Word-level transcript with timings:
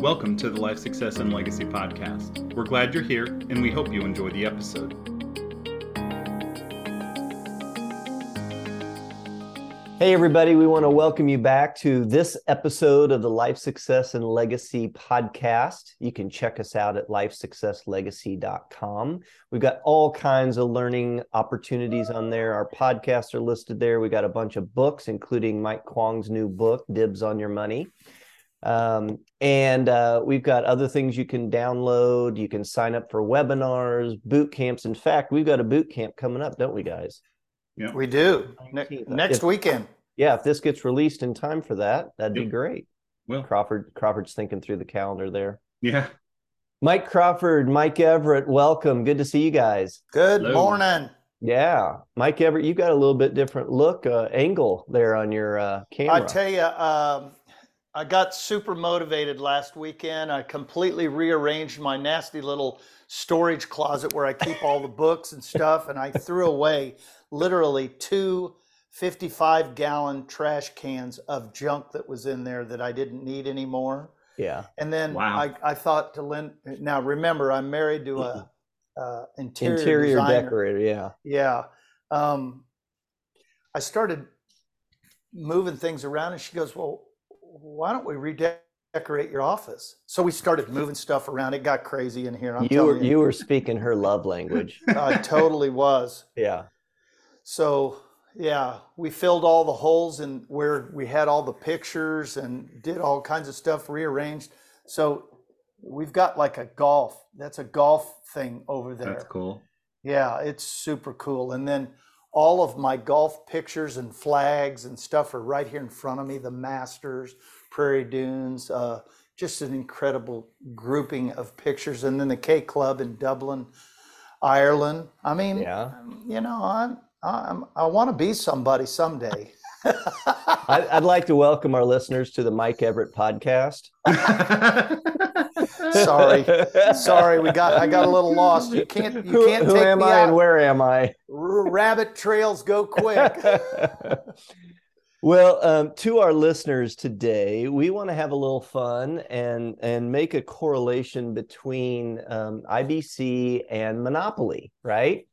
Welcome 0.00 0.36
to 0.36 0.48
the 0.48 0.60
Life 0.60 0.78
Success 0.78 1.16
and 1.16 1.32
Legacy 1.32 1.64
Podcast. 1.64 2.54
We're 2.54 2.62
glad 2.62 2.94
you're 2.94 3.02
here 3.02 3.24
and 3.24 3.60
we 3.60 3.72
hope 3.72 3.92
you 3.92 4.02
enjoy 4.02 4.30
the 4.30 4.46
episode. 4.46 4.92
Hey, 9.98 10.14
everybody, 10.14 10.54
we 10.54 10.68
want 10.68 10.84
to 10.84 10.88
welcome 10.88 11.28
you 11.28 11.38
back 11.38 11.74
to 11.78 12.04
this 12.04 12.36
episode 12.46 13.10
of 13.10 13.22
the 13.22 13.30
Life 13.30 13.58
Success 13.58 14.14
and 14.14 14.24
Legacy 14.24 14.90
podcast. 14.90 15.94
You 15.98 16.12
can 16.12 16.30
check 16.30 16.60
us 16.60 16.76
out 16.76 16.96
at 16.96 17.08
lifesuccesslegacy.com. 17.08 19.20
We've 19.50 19.60
got 19.60 19.80
all 19.82 20.12
kinds 20.12 20.58
of 20.58 20.70
learning 20.70 21.24
opportunities 21.32 22.08
on 22.08 22.30
there. 22.30 22.54
Our 22.54 22.68
podcasts 22.68 23.34
are 23.34 23.40
listed 23.40 23.80
there. 23.80 23.98
We 23.98 24.08
got 24.08 24.24
a 24.24 24.28
bunch 24.28 24.54
of 24.54 24.72
books, 24.76 25.08
including 25.08 25.60
Mike 25.60 25.84
Kwong's 25.84 26.30
new 26.30 26.48
book, 26.48 26.84
Dibs 26.92 27.24
on 27.24 27.40
Your 27.40 27.48
Money. 27.48 27.88
Um, 28.62 29.18
and 29.40 29.88
uh, 29.88 30.22
we've 30.24 30.42
got 30.42 30.64
other 30.64 30.88
things 30.88 31.16
you 31.16 31.24
can 31.24 31.50
download. 31.50 32.36
You 32.36 32.48
can 32.48 32.64
sign 32.64 32.94
up 32.94 33.10
for 33.10 33.22
webinars, 33.22 34.20
boot 34.24 34.52
camps. 34.52 34.84
In 34.84 34.94
fact, 34.94 35.32
we've 35.32 35.46
got 35.46 35.60
a 35.60 35.64
boot 35.64 35.90
camp 35.90 36.16
coming 36.16 36.42
up, 36.42 36.58
don't 36.58 36.74
we, 36.74 36.82
guys? 36.82 37.20
Yeah, 37.76 37.92
we 37.92 38.06
do. 38.06 38.56
Ne- 38.72 39.04
next 39.06 39.38
if, 39.38 39.42
weekend. 39.44 39.86
Yeah, 40.16 40.34
if 40.34 40.42
this 40.42 40.58
gets 40.58 40.84
released 40.84 41.22
in 41.22 41.34
time 41.34 41.62
for 41.62 41.76
that, 41.76 42.08
that'd 42.18 42.36
yep. 42.36 42.46
be 42.46 42.50
great. 42.50 42.86
Well, 43.28 43.42
Crawford 43.42 43.92
Crawford's 43.94 44.32
thinking 44.32 44.60
through 44.60 44.78
the 44.78 44.84
calendar 44.84 45.30
there. 45.30 45.60
Yeah. 45.80 46.06
Mike 46.80 47.10
Crawford, 47.10 47.68
Mike 47.68 48.00
Everett, 48.00 48.48
welcome. 48.48 49.04
Good 49.04 49.18
to 49.18 49.24
see 49.24 49.42
you 49.42 49.50
guys. 49.50 50.02
Good 50.12 50.40
Hello. 50.40 50.54
morning. 50.54 51.10
Yeah, 51.40 51.98
Mike 52.16 52.40
Everett, 52.40 52.64
you 52.64 52.74
got 52.74 52.90
a 52.90 52.94
little 52.94 53.14
bit 53.14 53.34
different 53.34 53.70
look 53.70 54.06
uh, 54.06 54.28
angle 54.32 54.84
there 54.88 55.14
on 55.14 55.30
your 55.30 55.58
uh, 55.58 55.84
camera. 55.92 56.22
I 56.22 56.26
tell 56.26 56.48
you, 56.48 56.62
um, 56.62 57.32
I 57.98 58.04
got 58.04 58.32
super 58.32 58.76
motivated 58.76 59.40
last 59.40 59.74
weekend. 59.74 60.30
I 60.30 60.42
completely 60.42 61.08
rearranged 61.08 61.80
my 61.80 61.96
nasty 61.96 62.40
little 62.40 62.80
storage 63.08 63.68
closet 63.68 64.12
where 64.12 64.24
I 64.24 64.34
keep 64.34 64.62
all 64.62 64.78
the 64.78 64.86
books 64.86 65.32
and 65.32 65.42
stuff, 65.42 65.88
and 65.88 65.98
I 65.98 66.12
threw 66.12 66.46
away 66.46 66.94
literally 67.32 67.88
two 67.88 68.54
55 68.90 69.74
gallon 69.74 70.26
trash 70.26 70.72
cans 70.76 71.18
of 71.18 71.52
junk 71.52 71.90
that 71.90 72.08
was 72.08 72.26
in 72.26 72.44
there 72.44 72.64
that 72.66 72.80
I 72.80 72.92
didn't 72.92 73.24
need 73.24 73.48
anymore. 73.48 74.10
Yeah. 74.36 74.66
And 74.78 74.92
then 74.92 75.14
wow. 75.14 75.36
I, 75.36 75.70
I 75.70 75.74
thought 75.74 76.14
to 76.14 76.22
Lynn, 76.22 76.52
now 76.64 77.00
remember, 77.02 77.50
I'm 77.50 77.68
married 77.68 78.04
to 78.04 78.22
a 78.22 78.50
uh, 78.96 79.24
interior, 79.38 79.76
interior 79.76 80.14
designer. 80.14 80.42
decorator. 80.42 80.78
Yeah. 80.78 81.10
Yeah. 81.24 81.64
Um, 82.12 82.62
I 83.74 83.80
started 83.80 84.24
moving 85.34 85.76
things 85.76 86.04
around, 86.04 86.34
and 86.34 86.40
she 86.40 86.54
goes, 86.54 86.76
Well, 86.76 87.07
why 87.60 87.92
don't 87.92 88.04
we 88.04 88.16
redecorate 88.16 89.30
your 89.30 89.42
office? 89.42 89.96
So 90.06 90.22
we 90.22 90.32
started 90.32 90.68
moving 90.68 90.94
stuff 90.94 91.28
around. 91.28 91.54
It 91.54 91.62
got 91.62 91.84
crazy 91.84 92.26
in 92.26 92.34
here. 92.34 92.56
I'm 92.56 92.68
you 92.70 92.84
were 92.84 93.02
you. 93.02 93.10
you 93.10 93.18
were 93.18 93.32
speaking 93.32 93.76
her 93.76 93.94
love 93.94 94.26
language. 94.26 94.80
I 94.88 95.14
totally 95.14 95.70
was. 95.70 96.24
Yeah. 96.36 96.64
So 97.42 97.98
yeah, 98.34 98.78
we 98.96 99.10
filled 99.10 99.44
all 99.44 99.64
the 99.64 99.72
holes 99.72 100.20
and 100.20 100.44
where 100.48 100.90
we 100.92 101.06
had 101.06 101.28
all 101.28 101.42
the 101.42 101.52
pictures 101.52 102.36
and 102.36 102.68
did 102.82 102.98
all 102.98 103.20
kinds 103.20 103.48
of 103.48 103.54
stuff, 103.54 103.88
rearranged. 103.88 104.52
So 104.86 105.28
we've 105.82 106.12
got 106.12 106.38
like 106.38 106.58
a 106.58 106.66
golf. 106.66 107.24
That's 107.36 107.58
a 107.58 107.64
golf 107.64 108.28
thing 108.32 108.62
over 108.68 108.94
there. 108.94 109.14
That's 109.14 109.24
cool. 109.24 109.62
Yeah, 110.02 110.38
it's 110.38 110.64
super 110.64 111.12
cool. 111.14 111.52
And 111.52 111.66
then 111.66 111.88
all 112.32 112.62
of 112.62 112.76
my 112.76 112.96
golf 112.96 113.46
pictures 113.46 113.96
and 113.96 114.14
flags 114.14 114.84
and 114.84 114.98
stuff 114.98 115.34
are 115.34 115.42
right 115.42 115.66
here 115.66 115.80
in 115.80 115.88
front 115.88 116.20
of 116.20 116.26
me 116.26 116.38
the 116.38 116.50
Masters, 116.50 117.34
Prairie 117.70 118.04
Dunes, 118.04 118.70
uh, 118.70 119.00
just 119.36 119.62
an 119.62 119.72
incredible 119.72 120.48
grouping 120.74 121.32
of 121.32 121.56
pictures. 121.56 122.04
And 122.04 122.20
then 122.20 122.28
the 122.28 122.36
K 122.36 122.60
Club 122.60 123.00
in 123.00 123.16
Dublin, 123.16 123.66
Ireland. 124.42 125.08
I 125.24 125.34
mean, 125.34 125.58
yeah. 125.58 125.92
you 126.26 126.40
know, 126.40 126.60
I'm, 126.62 126.98
I'm, 127.22 127.64
I 127.74 127.86
want 127.86 128.10
to 128.10 128.16
be 128.16 128.32
somebody 128.32 128.86
someday. 128.86 129.52
I'd 130.68 131.04
like 131.04 131.26
to 131.26 131.36
welcome 131.36 131.74
our 131.74 131.84
listeners 131.84 132.32
to 132.32 132.42
the 132.42 132.50
Mike 132.50 132.82
Everett 132.82 133.14
podcast. 133.14 133.90
sorry, 135.92 136.44
sorry, 136.94 137.40
we 137.40 137.52
got 137.52 137.74
I 137.74 137.86
got 137.86 138.06
a 138.06 138.10
little 138.10 138.34
lost. 138.34 138.72
You 138.72 138.84
can't 138.86 139.14
you 139.14 139.22
who, 139.22 139.46
can't 139.46 139.64
who 139.64 139.74
take 139.74 139.84
am 139.84 139.98
me 139.98 140.04
I 140.04 140.20
out. 140.20 140.28
and 140.28 140.36
where 140.36 140.58
am 140.58 140.82
I? 140.82 141.14
Rabbit 141.28 142.16
trails 142.16 142.62
go 142.62 142.86
quick. 142.86 143.36
well, 145.22 145.64
um, 145.64 145.92
to 145.96 146.18
our 146.18 146.32
listeners 146.32 146.96
today, 146.96 147.68
we 147.68 147.90
want 147.90 148.08
to 148.08 148.14
have 148.14 148.32
a 148.32 148.36
little 148.36 148.60
fun 148.60 149.20
and 149.30 149.76
and 149.80 150.10
make 150.10 150.34
a 150.34 150.42
correlation 150.42 151.34
between 151.34 152.20
um, 152.26 152.62
IBC 152.70 153.62
and 153.70 154.02
Monopoly, 154.02 154.72
right? 154.82 155.27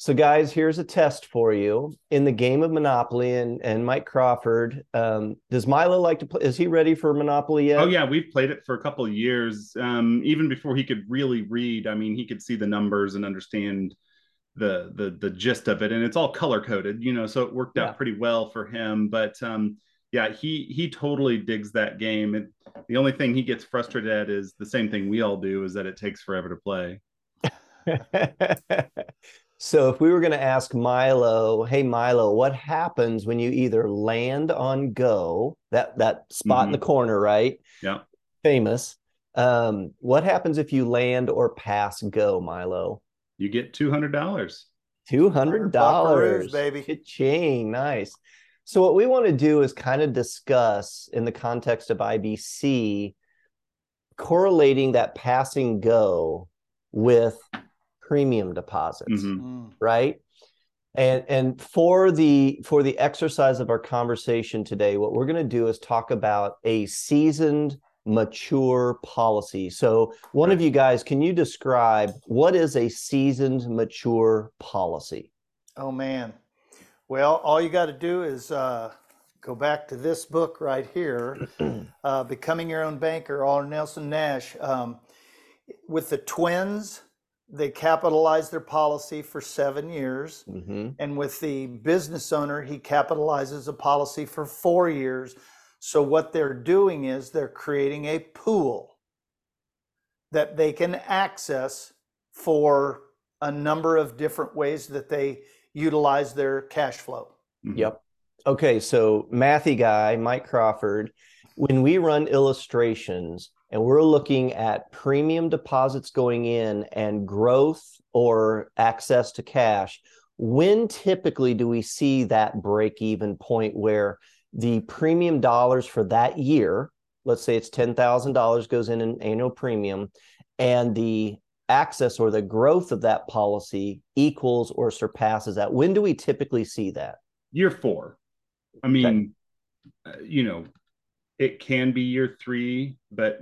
So, 0.00 0.14
guys, 0.14 0.50
here's 0.50 0.78
a 0.78 0.84
test 0.84 1.26
for 1.26 1.52
you 1.52 1.94
in 2.10 2.24
the 2.24 2.32
game 2.32 2.62
of 2.62 2.70
Monopoly. 2.70 3.34
And 3.34 3.60
and 3.62 3.84
Mike 3.84 4.06
Crawford, 4.06 4.82
um, 4.94 5.36
does 5.50 5.66
Milo 5.66 6.00
like 6.00 6.20
to 6.20 6.26
play? 6.26 6.40
Is 6.40 6.56
he 6.56 6.68
ready 6.68 6.94
for 6.94 7.12
Monopoly 7.12 7.68
yet? 7.68 7.80
Oh 7.80 7.86
yeah, 7.86 8.06
we've 8.06 8.30
played 8.32 8.50
it 8.50 8.62
for 8.64 8.74
a 8.74 8.82
couple 8.82 9.04
of 9.04 9.12
years. 9.12 9.76
Um, 9.78 10.22
even 10.24 10.48
before 10.48 10.74
he 10.74 10.84
could 10.84 11.04
really 11.06 11.42
read, 11.42 11.86
I 11.86 11.94
mean, 11.94 12.14
he 12.14 12.26
could 12.26 12.40
see 12.40 12.56
the 12.56 12.66
numbers 12.66 13.14
and 13.14 13.26
understand 13.26 13.94
the 14.56 14.90
the 14.94 15.18
the 15.20 15.28
gist 15.28 15.68
of 15.68 15.82
it, 15.82 15.92
and 15.92 16.02
it's 16.02 16.16
all 16.16 16.32
color 16.32 16.62
coded, 16.62 17.04
you 17.04 17.12
know. 17.12 17.26
So 17.26 17.42
it 17.42 17.54
worked 17.54 17.76
out 17.76 17.98
pretty 17.98 18.16
well 18.16 18.48
for 18.48 18.68
him. 18.68 19.10
But 19.10 19.34
um, 19.42 19.76
yeah, 20.12 20.30
he 20.30 20.64
he 20.74 20.88
totally 20.88 21.36
digs 21.36 21.72
that 21.72 21.98
game. 21.98 22.34
And 22.36 22.48
the 22.88 22.96
only 22.96 23.12
thing 23.12 23.34
he 23.34 23.42
gets 23.42 23.64
frustrated 23.64 24.10
at 24.10 24.30
is 24.30 24.54
the 24.58 24.64
same 24.64 24.90
thing 24.90 25.10
we 25.10 25.20
all 25.20 25.36
do: 25.36 25.62
is 25.62 25.74
that 25.74 25.84
it 25.84 25.98
takes 25.98 26.22
forever 26.22 26.48
to 26.48 26.56
play. 26.56 27.00
So 29.62 29.90
if 29.90 30.00
we 30.00 30.10
were 30.10 30.20
going 30.20 30.32
to 30.32 30.42
ask 30.42 30.74
Milo, 30.74 31.64
hey 31.64 31.82
Milo, 31.82 32.32
what 32.32 32.54
happens 32.54 33.26
when 33.26 33.38
you 33.38 33.50
either 33.50 33.90
land 33.90 34.50
on 34.50 34.94
go, 34.94 35.54
that 35.70 35.98
that 35.98 36.24
spot 36.32 36.60
mm-hmm. 36.60 36.68
in 36.68 36.72
the 36.72 36.78
corner, 36.78 37.20
right? 37.20 37.60
Yeah. 37.82 37.98
Famous. 38.42 38.96
Um, 39.34 39.92
what 39.98 40.24
happens 40.24 40.56
if 40.56 40.72
you 40.72 40.88
land 40.88 41.28
or 41.28 41.54
pass 41.54 42.00
go, 42.00 42.40
Milo? 42.40 43.02
You 43.36 43.50
get 43.50 43.74
two 43.74 43.90
hundred 43.90 44.12
dollars. 44.12 44.64
Two 45.10 45.28
hundred 45.28 45.72
dollars, 45.72 46.50
baby. 46.50 46.80
Cha-ching. 46.82 47.70
Nice. 47.70 48.14
So 48.64 48.80
what 48.80 48.94
we 48.94 49.04
want 49.04 49.26
to 49.26 49.32
do 49.32 49.60
is 49.60 49.74
kind 49.74 50.00
of 50.00 50.14
discuss 50.14 51.10
in 51.12 51.26
the 51.26 51.32
context 51.32 51.90
of 51.90 51.98
IBC 51.98 53.14
correlating 54.16 54.92
that 54.92 55.14
passing 55.14 55.80
go 55.80 56.48
with 56.92 57.36
premium 58.10 58.52
deposits, 58.52 59.22
mm-hmm. 59.22 59.68
right? 59.80 60.20
And 60.96 61.24
and 61.28 61.62
for 61.62 62.10
the 62.10 62.60
for 62.64 62.82
the 62.82 62.98
exercise 62.98 63.60
of 63.60 63.70
our 63.70 63.78
conversation 63.78 64.64
today, 64.64 64.96
what 64.96 65.12
we're 65.12 65.26
going 65.26 65.36
to 65.36 65.44
do 65.44 65.68
is 65.68 65.78
talk 65.78 66.10
about 66.10 66.56
a 66.64 66.86
seasoned 66.86 67.78
mature 68.04 68.98
policy. 69.04 69.70
So, 69.70 70.12
one 70.32 70.50
of 70.50 70.60
you 70.60 70.70
guys, 70.70 71.04
can 71.04 71.22
you 71.22 71.32
describe 71.32 72.10
what 72.26 72.56
is 72.56 72.76
a 72.76 72.88
seasoned 72.88 73.68
mature 73.68 74.50
policy? 74.58 75.30
Oh 75.76 75.92
man. 75.92 76.32
Well, 77.06 77.36
all 77.36 77.60
you 77.60 77.68
got 77.68 77.86
to 77.86 77.92
do 77.92 78.24
is 78.24 78.50
uh, 78.50 78.92
go 79.40 79.54
back 79.54 79.86
to 79.88 79.96
this 79.96 80.24
book 80.24 80.60
right 80.60 80.88
here, 80.92 81.48
uh, 82.04 82.24
"Becoming 82.24 82.68
Your 82.68 82.82
Own 82.82 82.98
Banker," 82.98 83.44
or 83.44 83.64
Nelson 83.64 84.10
Nash. 84.10 84.56
Um, 84.58 84.98
with 85.88 86.10
the 86.10 86.18
twins, 86.18 87.02
they 87.52 87.70
capitalized 87.70 88.52
their 88.52 88.60
policy 88.60 89.22
for 89.22 89.40
seven 89.40 89.90
years. 89.90 90.44
Mm-hmm. 90.48 90.90
And 90.98 91.16
with 91.16 91.40
the 91.40 91.66
business 91.66 92.32
owner, 92.32 92.62
he 92.62 92.78
capitalizes 92.78 93.68
a 93.68 93.72
policy 93.72 94.24
for 94.24 94.46
four 94.46 94.88
years. 94.88 95.34
So, 95.78 96.02
what 96.02 96.32
they're 96.32 96.54
doing 96.54 97.04
is 97.04 97.30
they're 97.30 97.48
creating 97.48 98.04
a 98.04 98.18
pool 98.18 98.98
that 100.32 100.56
they 100.56 100.72
can 100.72 100.94
access 100.94 101.92
for 102.32 103.02
a 103.42 103.50
number 103.50 103.96
of 103.96 104.16
different 104.16 104.54
ways 104.54 104.86
that 104.88 105.08
they 105.08 105.40
utilize 105.72 106.34
their 106.34 106.62
cash 106.62 106.98
flow. 106.98 107.34
Mm-hmm. 107.66 107.78
Yep. 107.78 108.02
Okay. 108.46 108.80
So, 108.80 109.28
Mathy 109.32 109.76
guy, 109.76 110.16
Mike 110.16 110.46
Crawford, 110.46 111.12
when 111.56 111.82
we 111.82 111.98
run 111.98 112.28
illustrations, 112.28 113.50
and 113.70 113.82
we're 113.82 114.02
looking 114.02 114.52
at 114.52 114.90
premium 114.90 115.48
deposits 115.48 116.10
going 116.10 116.44
in 116.44 116.84
and 116.92 117.26
growth 117.26 117.82
or 118.12 118.70
access 118.76 119.32
to 119.32 119.42
cash, 119.42 120.00
when 120.36 120.88
typically 120.88 121.54
do 121.54 121.68
we 121.68 121.82
see 121.82 122.24
that 122.24 122.60
break 122.60 123.00
even 123.00 123.36
point 123.36 123.76
where 123.76 124.18
the 124.52 124.80
premium 124.80 125.40
dollars 125.40 125.86
for 125.86 126.04
that 126.04 126.38
year, 126.38 126.90
let's 127.24 127.42
say 127.42 127.56
it's 127.56 127.70
$10,000 127.70 128.68
goes 128.68 128.88
in 128.88 129.00
an 129.00 129.20
annual 129.20 129.50
premium, 129.50 130.10
and 130.58 130.94
the 130.94 131.36
access 131.68 132.18
or 132.18 132.30
the 132.30 132.42
growth 132.42 132.90
of 132.90 133.02
that 133.02 133.28
policy 133.28 134.00
equals 134.16 134.72
or 134.72 134.90
surpasses 134.90 135.54
that? 135.54 135.72
When 135.72 135.94
do 135.94 136.02
we 136.02 136.14
typically 136.14 136.64
see 136.64 136.90
that? 136.92 137.16
Year 137.52 137.70
four. 137.70 138.18
I 138.82 138.88
mean, 138.88 139.34
okay. 140.06 140.18
uh, 140.18 140.22
you 140.22 140.42
know, 140.42 140.64
it 141.40 141.58
can 141.58 141.90
be 141.90 142.02
year 142.02 142.36
three, 142.38 142.96
but 143.10 143.40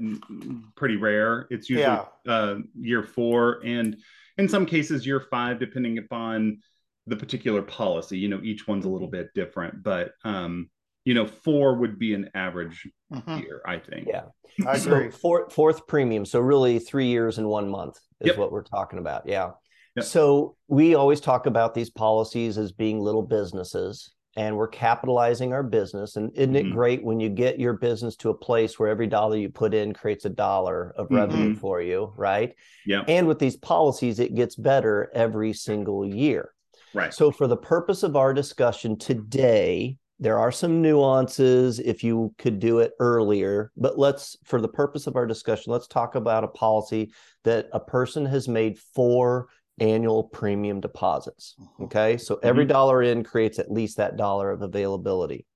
pretty 0.76 0.94
rare. 0.94 1.48
It's 1.50 1.68
usually 1.68 1.98
yeah. 2.24 2.32
uh, 2.32 2.58
year 2.80 3.02
four, 3.02 3.60
and 3.64 3.96
in 4.38 4.48
some 4.48 4.64
cases 4.64 5.04
year 5.04 5.20
five, 5.20 5.58
depending 5.58 5.98
upon 5.98 6.60
the 7.08 7.16
particular 7.16 7.60
policy. 7.60 8.16
You 8.16 8.28
know, 8.28 8.40
each 8.44 8.68
one's 8.68 8.84
a 8.84 8.88
little 8.88 9.08
bit 9.08 9.34
different, 9.34 9.82
but 9.82 10.12
um, 10.24 10.70
you 11.04 11.12
know, 11.12 11.26
four 11.26 11.74
would 11.74 11.98
be 11.98 12.14
an 12.14 12.30
average 12.34 12.88
mm-hmm. 13.12 13.38
year, 13.38 13.62
I 13.66 13.78
think. 13.80 14.06
Yeah, 14.08 14.26
I 14.64 14.76
agree. 14.76 15.10
So 15.10 15.18
four, 15.18 15.50
fourth 15.50 15.88
premium, 15.88 16.24
so 16.24 16.38
really 16.38 16.78
three 16.78 17.08
years 17.08 17.38
and 17.38 17.48
one 17.48 17.68
month 17.68 17.98
is 18.20 18.28
yep. 18.28 18.38
what 18.38 18.52
we're 18.52 18.62
talking 18.62 19.00
about. 19.00 19.26
Yeah. 19.26 19.50
Yep. 19.96 20.04
So 20.04 20.56
we 20.68 20.94
always 20.94 21.20
talk 21.20 21.46
about 21.46 21.74
these 21.74 21.90
policies 21.90 22.58
as 22.58 22.70
being 22.70 23.00
little 23.00 23.22
businesses 23.22 24.14
and 24.38 24.56
we're 24.56 24.68
capitalizing 24.68 25.52
our 25.52 25.64
business. 25.64 26.14
And 26.14 26.30
isn't 26.36 26.54
mm-hmm. 26.54 26.68
it 26.68 26.72
great 26.72 27.02
when 27.02 27.18
you 27.18 27.28
get 27.28 27.58
your 27.58 27.72
business 27.72 28.14
to 28.18 28.30
a 28.30 28.34
place 28.34 28.78
where 28.78 28.88
every 28.88 29.08
dollar 29.08 29.36
you 29.36 29.48
put 29.48 29.74
in 29.74 29.92
creates 29.92 30.26
a 30.26 30.30
dollar 30.30 30.94
of 30.96 31.08
revenue 31.10 31.50
mm-hmm. 31.50 31.60
for 31.60 31.82
you, 31.82 32.12
right? 32.16 32.54
Yeah. 32.86 33.02
And 33.08 33.26
with 33.26 33.40
these 33.40 33.56
policies, 33.56 34.20
it 34.20 34.36
gets 34.36 34.54
better 34.54 35.10
every 35.12 35.52
single 35.52 36.06
year. 36.06 36.54
Right. 36.94 37.12
So, 37.12 37.32
for 37.32 37.48
the 37.48 37.56
purpose 37.56 38.04
of 38.04 38.14
our 38.14 38.32
discussion 38.32 38.96
today, 38.96 39.98
there 40.20 40.38
are 40.38 40.52
some 40.52 40.82
nuances 40.82 41.80
if 41.80 42.04
you 42.04 42.32
could 42.38 42.60
do 42.60 42.78
it 42.78 42.92
earlier, 43.00 43.72
but 43.76 43.98
let's, 43.98 44.36
for 44.44 44.60
the 44.60 44.68
purpose 44.68 45.08
of 45.08 45.16
our 45.16 45.26
discussion, 45.26 45.72
let's 45.72 45.88
talk 45.88 46.14
about 46.14 46.44
a 46.44 46.48
policy 46.48 47.10
that 47.42 47.68
a 47.72 47.80
person 47.80 48.24
has 48.24 48.46
made 48.46 48.78
for 48.78 49.48
annual 49.80 50.24
premium 50.24 50.80
deposits. 50.80 51.54
Mm-hmm. 51.60 51.84
Okay. 51.84 52.16
So 52.18 52.38
every 52.42 52.64
mm-hmm. 52.64 52.72
dollar 52.72 53.02
in 53.02 53.24
creates 53.24 53.58
at 53.58 53.70
least 53.70 53.96
that 53.96 54.16
dollar 54.16 54.50
of 54.50 54.62
availability. 54.62 55.46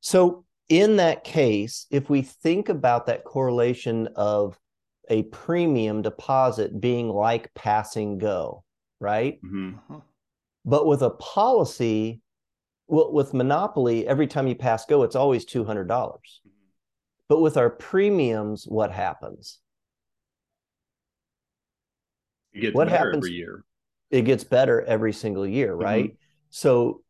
So, 0.00 0.44
in 0.68 0.96
that 0.96 1.24
case, 1.24 1.86
if 1.90 2.10
we 2.10 2.20
think 2.20 2.68
about 2.68 3.06
that 3.06 3.24
correlation 3.24 4.08
of 4.16 4.58
a 5.08 5.22
premium 5.24 6.02
deposit 6.02 6.78
being 6.78 7.08
like 7.08 7.52
passing 7.54 8.18
go, 8.18 8.64
right? 9.00 9.40
Mm-hmm. 9.42 9.76
Uh-huh. 9.76 10.00
But 10.66 10.86
with 10.86 11.02
a 11.02 11.10
policy, 11.10 12.20
well, 12.86 13.12
with 13.12 13.32
Monopoly, 13.32 14.06
every 14.06 14.26
time 14.26 14.46
you 14.46 14.54
pass 14.54 14.84
go, 14.84 15.02
it's 15.02 15.16
always 15.16 15.46
$200. 15.46 15.86
Mm-hmm. 15.86 16.10
But 17.28 17.40
with 17.40 17.56
our 17.56 17.70
premiums, 17.70 18.64
what 18.66 18.92
happens? 18.92 19.60
It 22.58 22.62
gets 22.62 22.74
what 22.74 22.88
happens 22.88 23.16
every 23.16 23.32
year. 23.32 23.64
It 24.10 24.22
gets 24.22 24.44
better 24.44 24.82
every 24.82 25.12
single 25.12 25.46
year, 25.46 25.72
mm-hmm. 25.72 25.84
right? 25.84 26.04
Mm-hmm. 26.06 26.16
So 26.50 27.02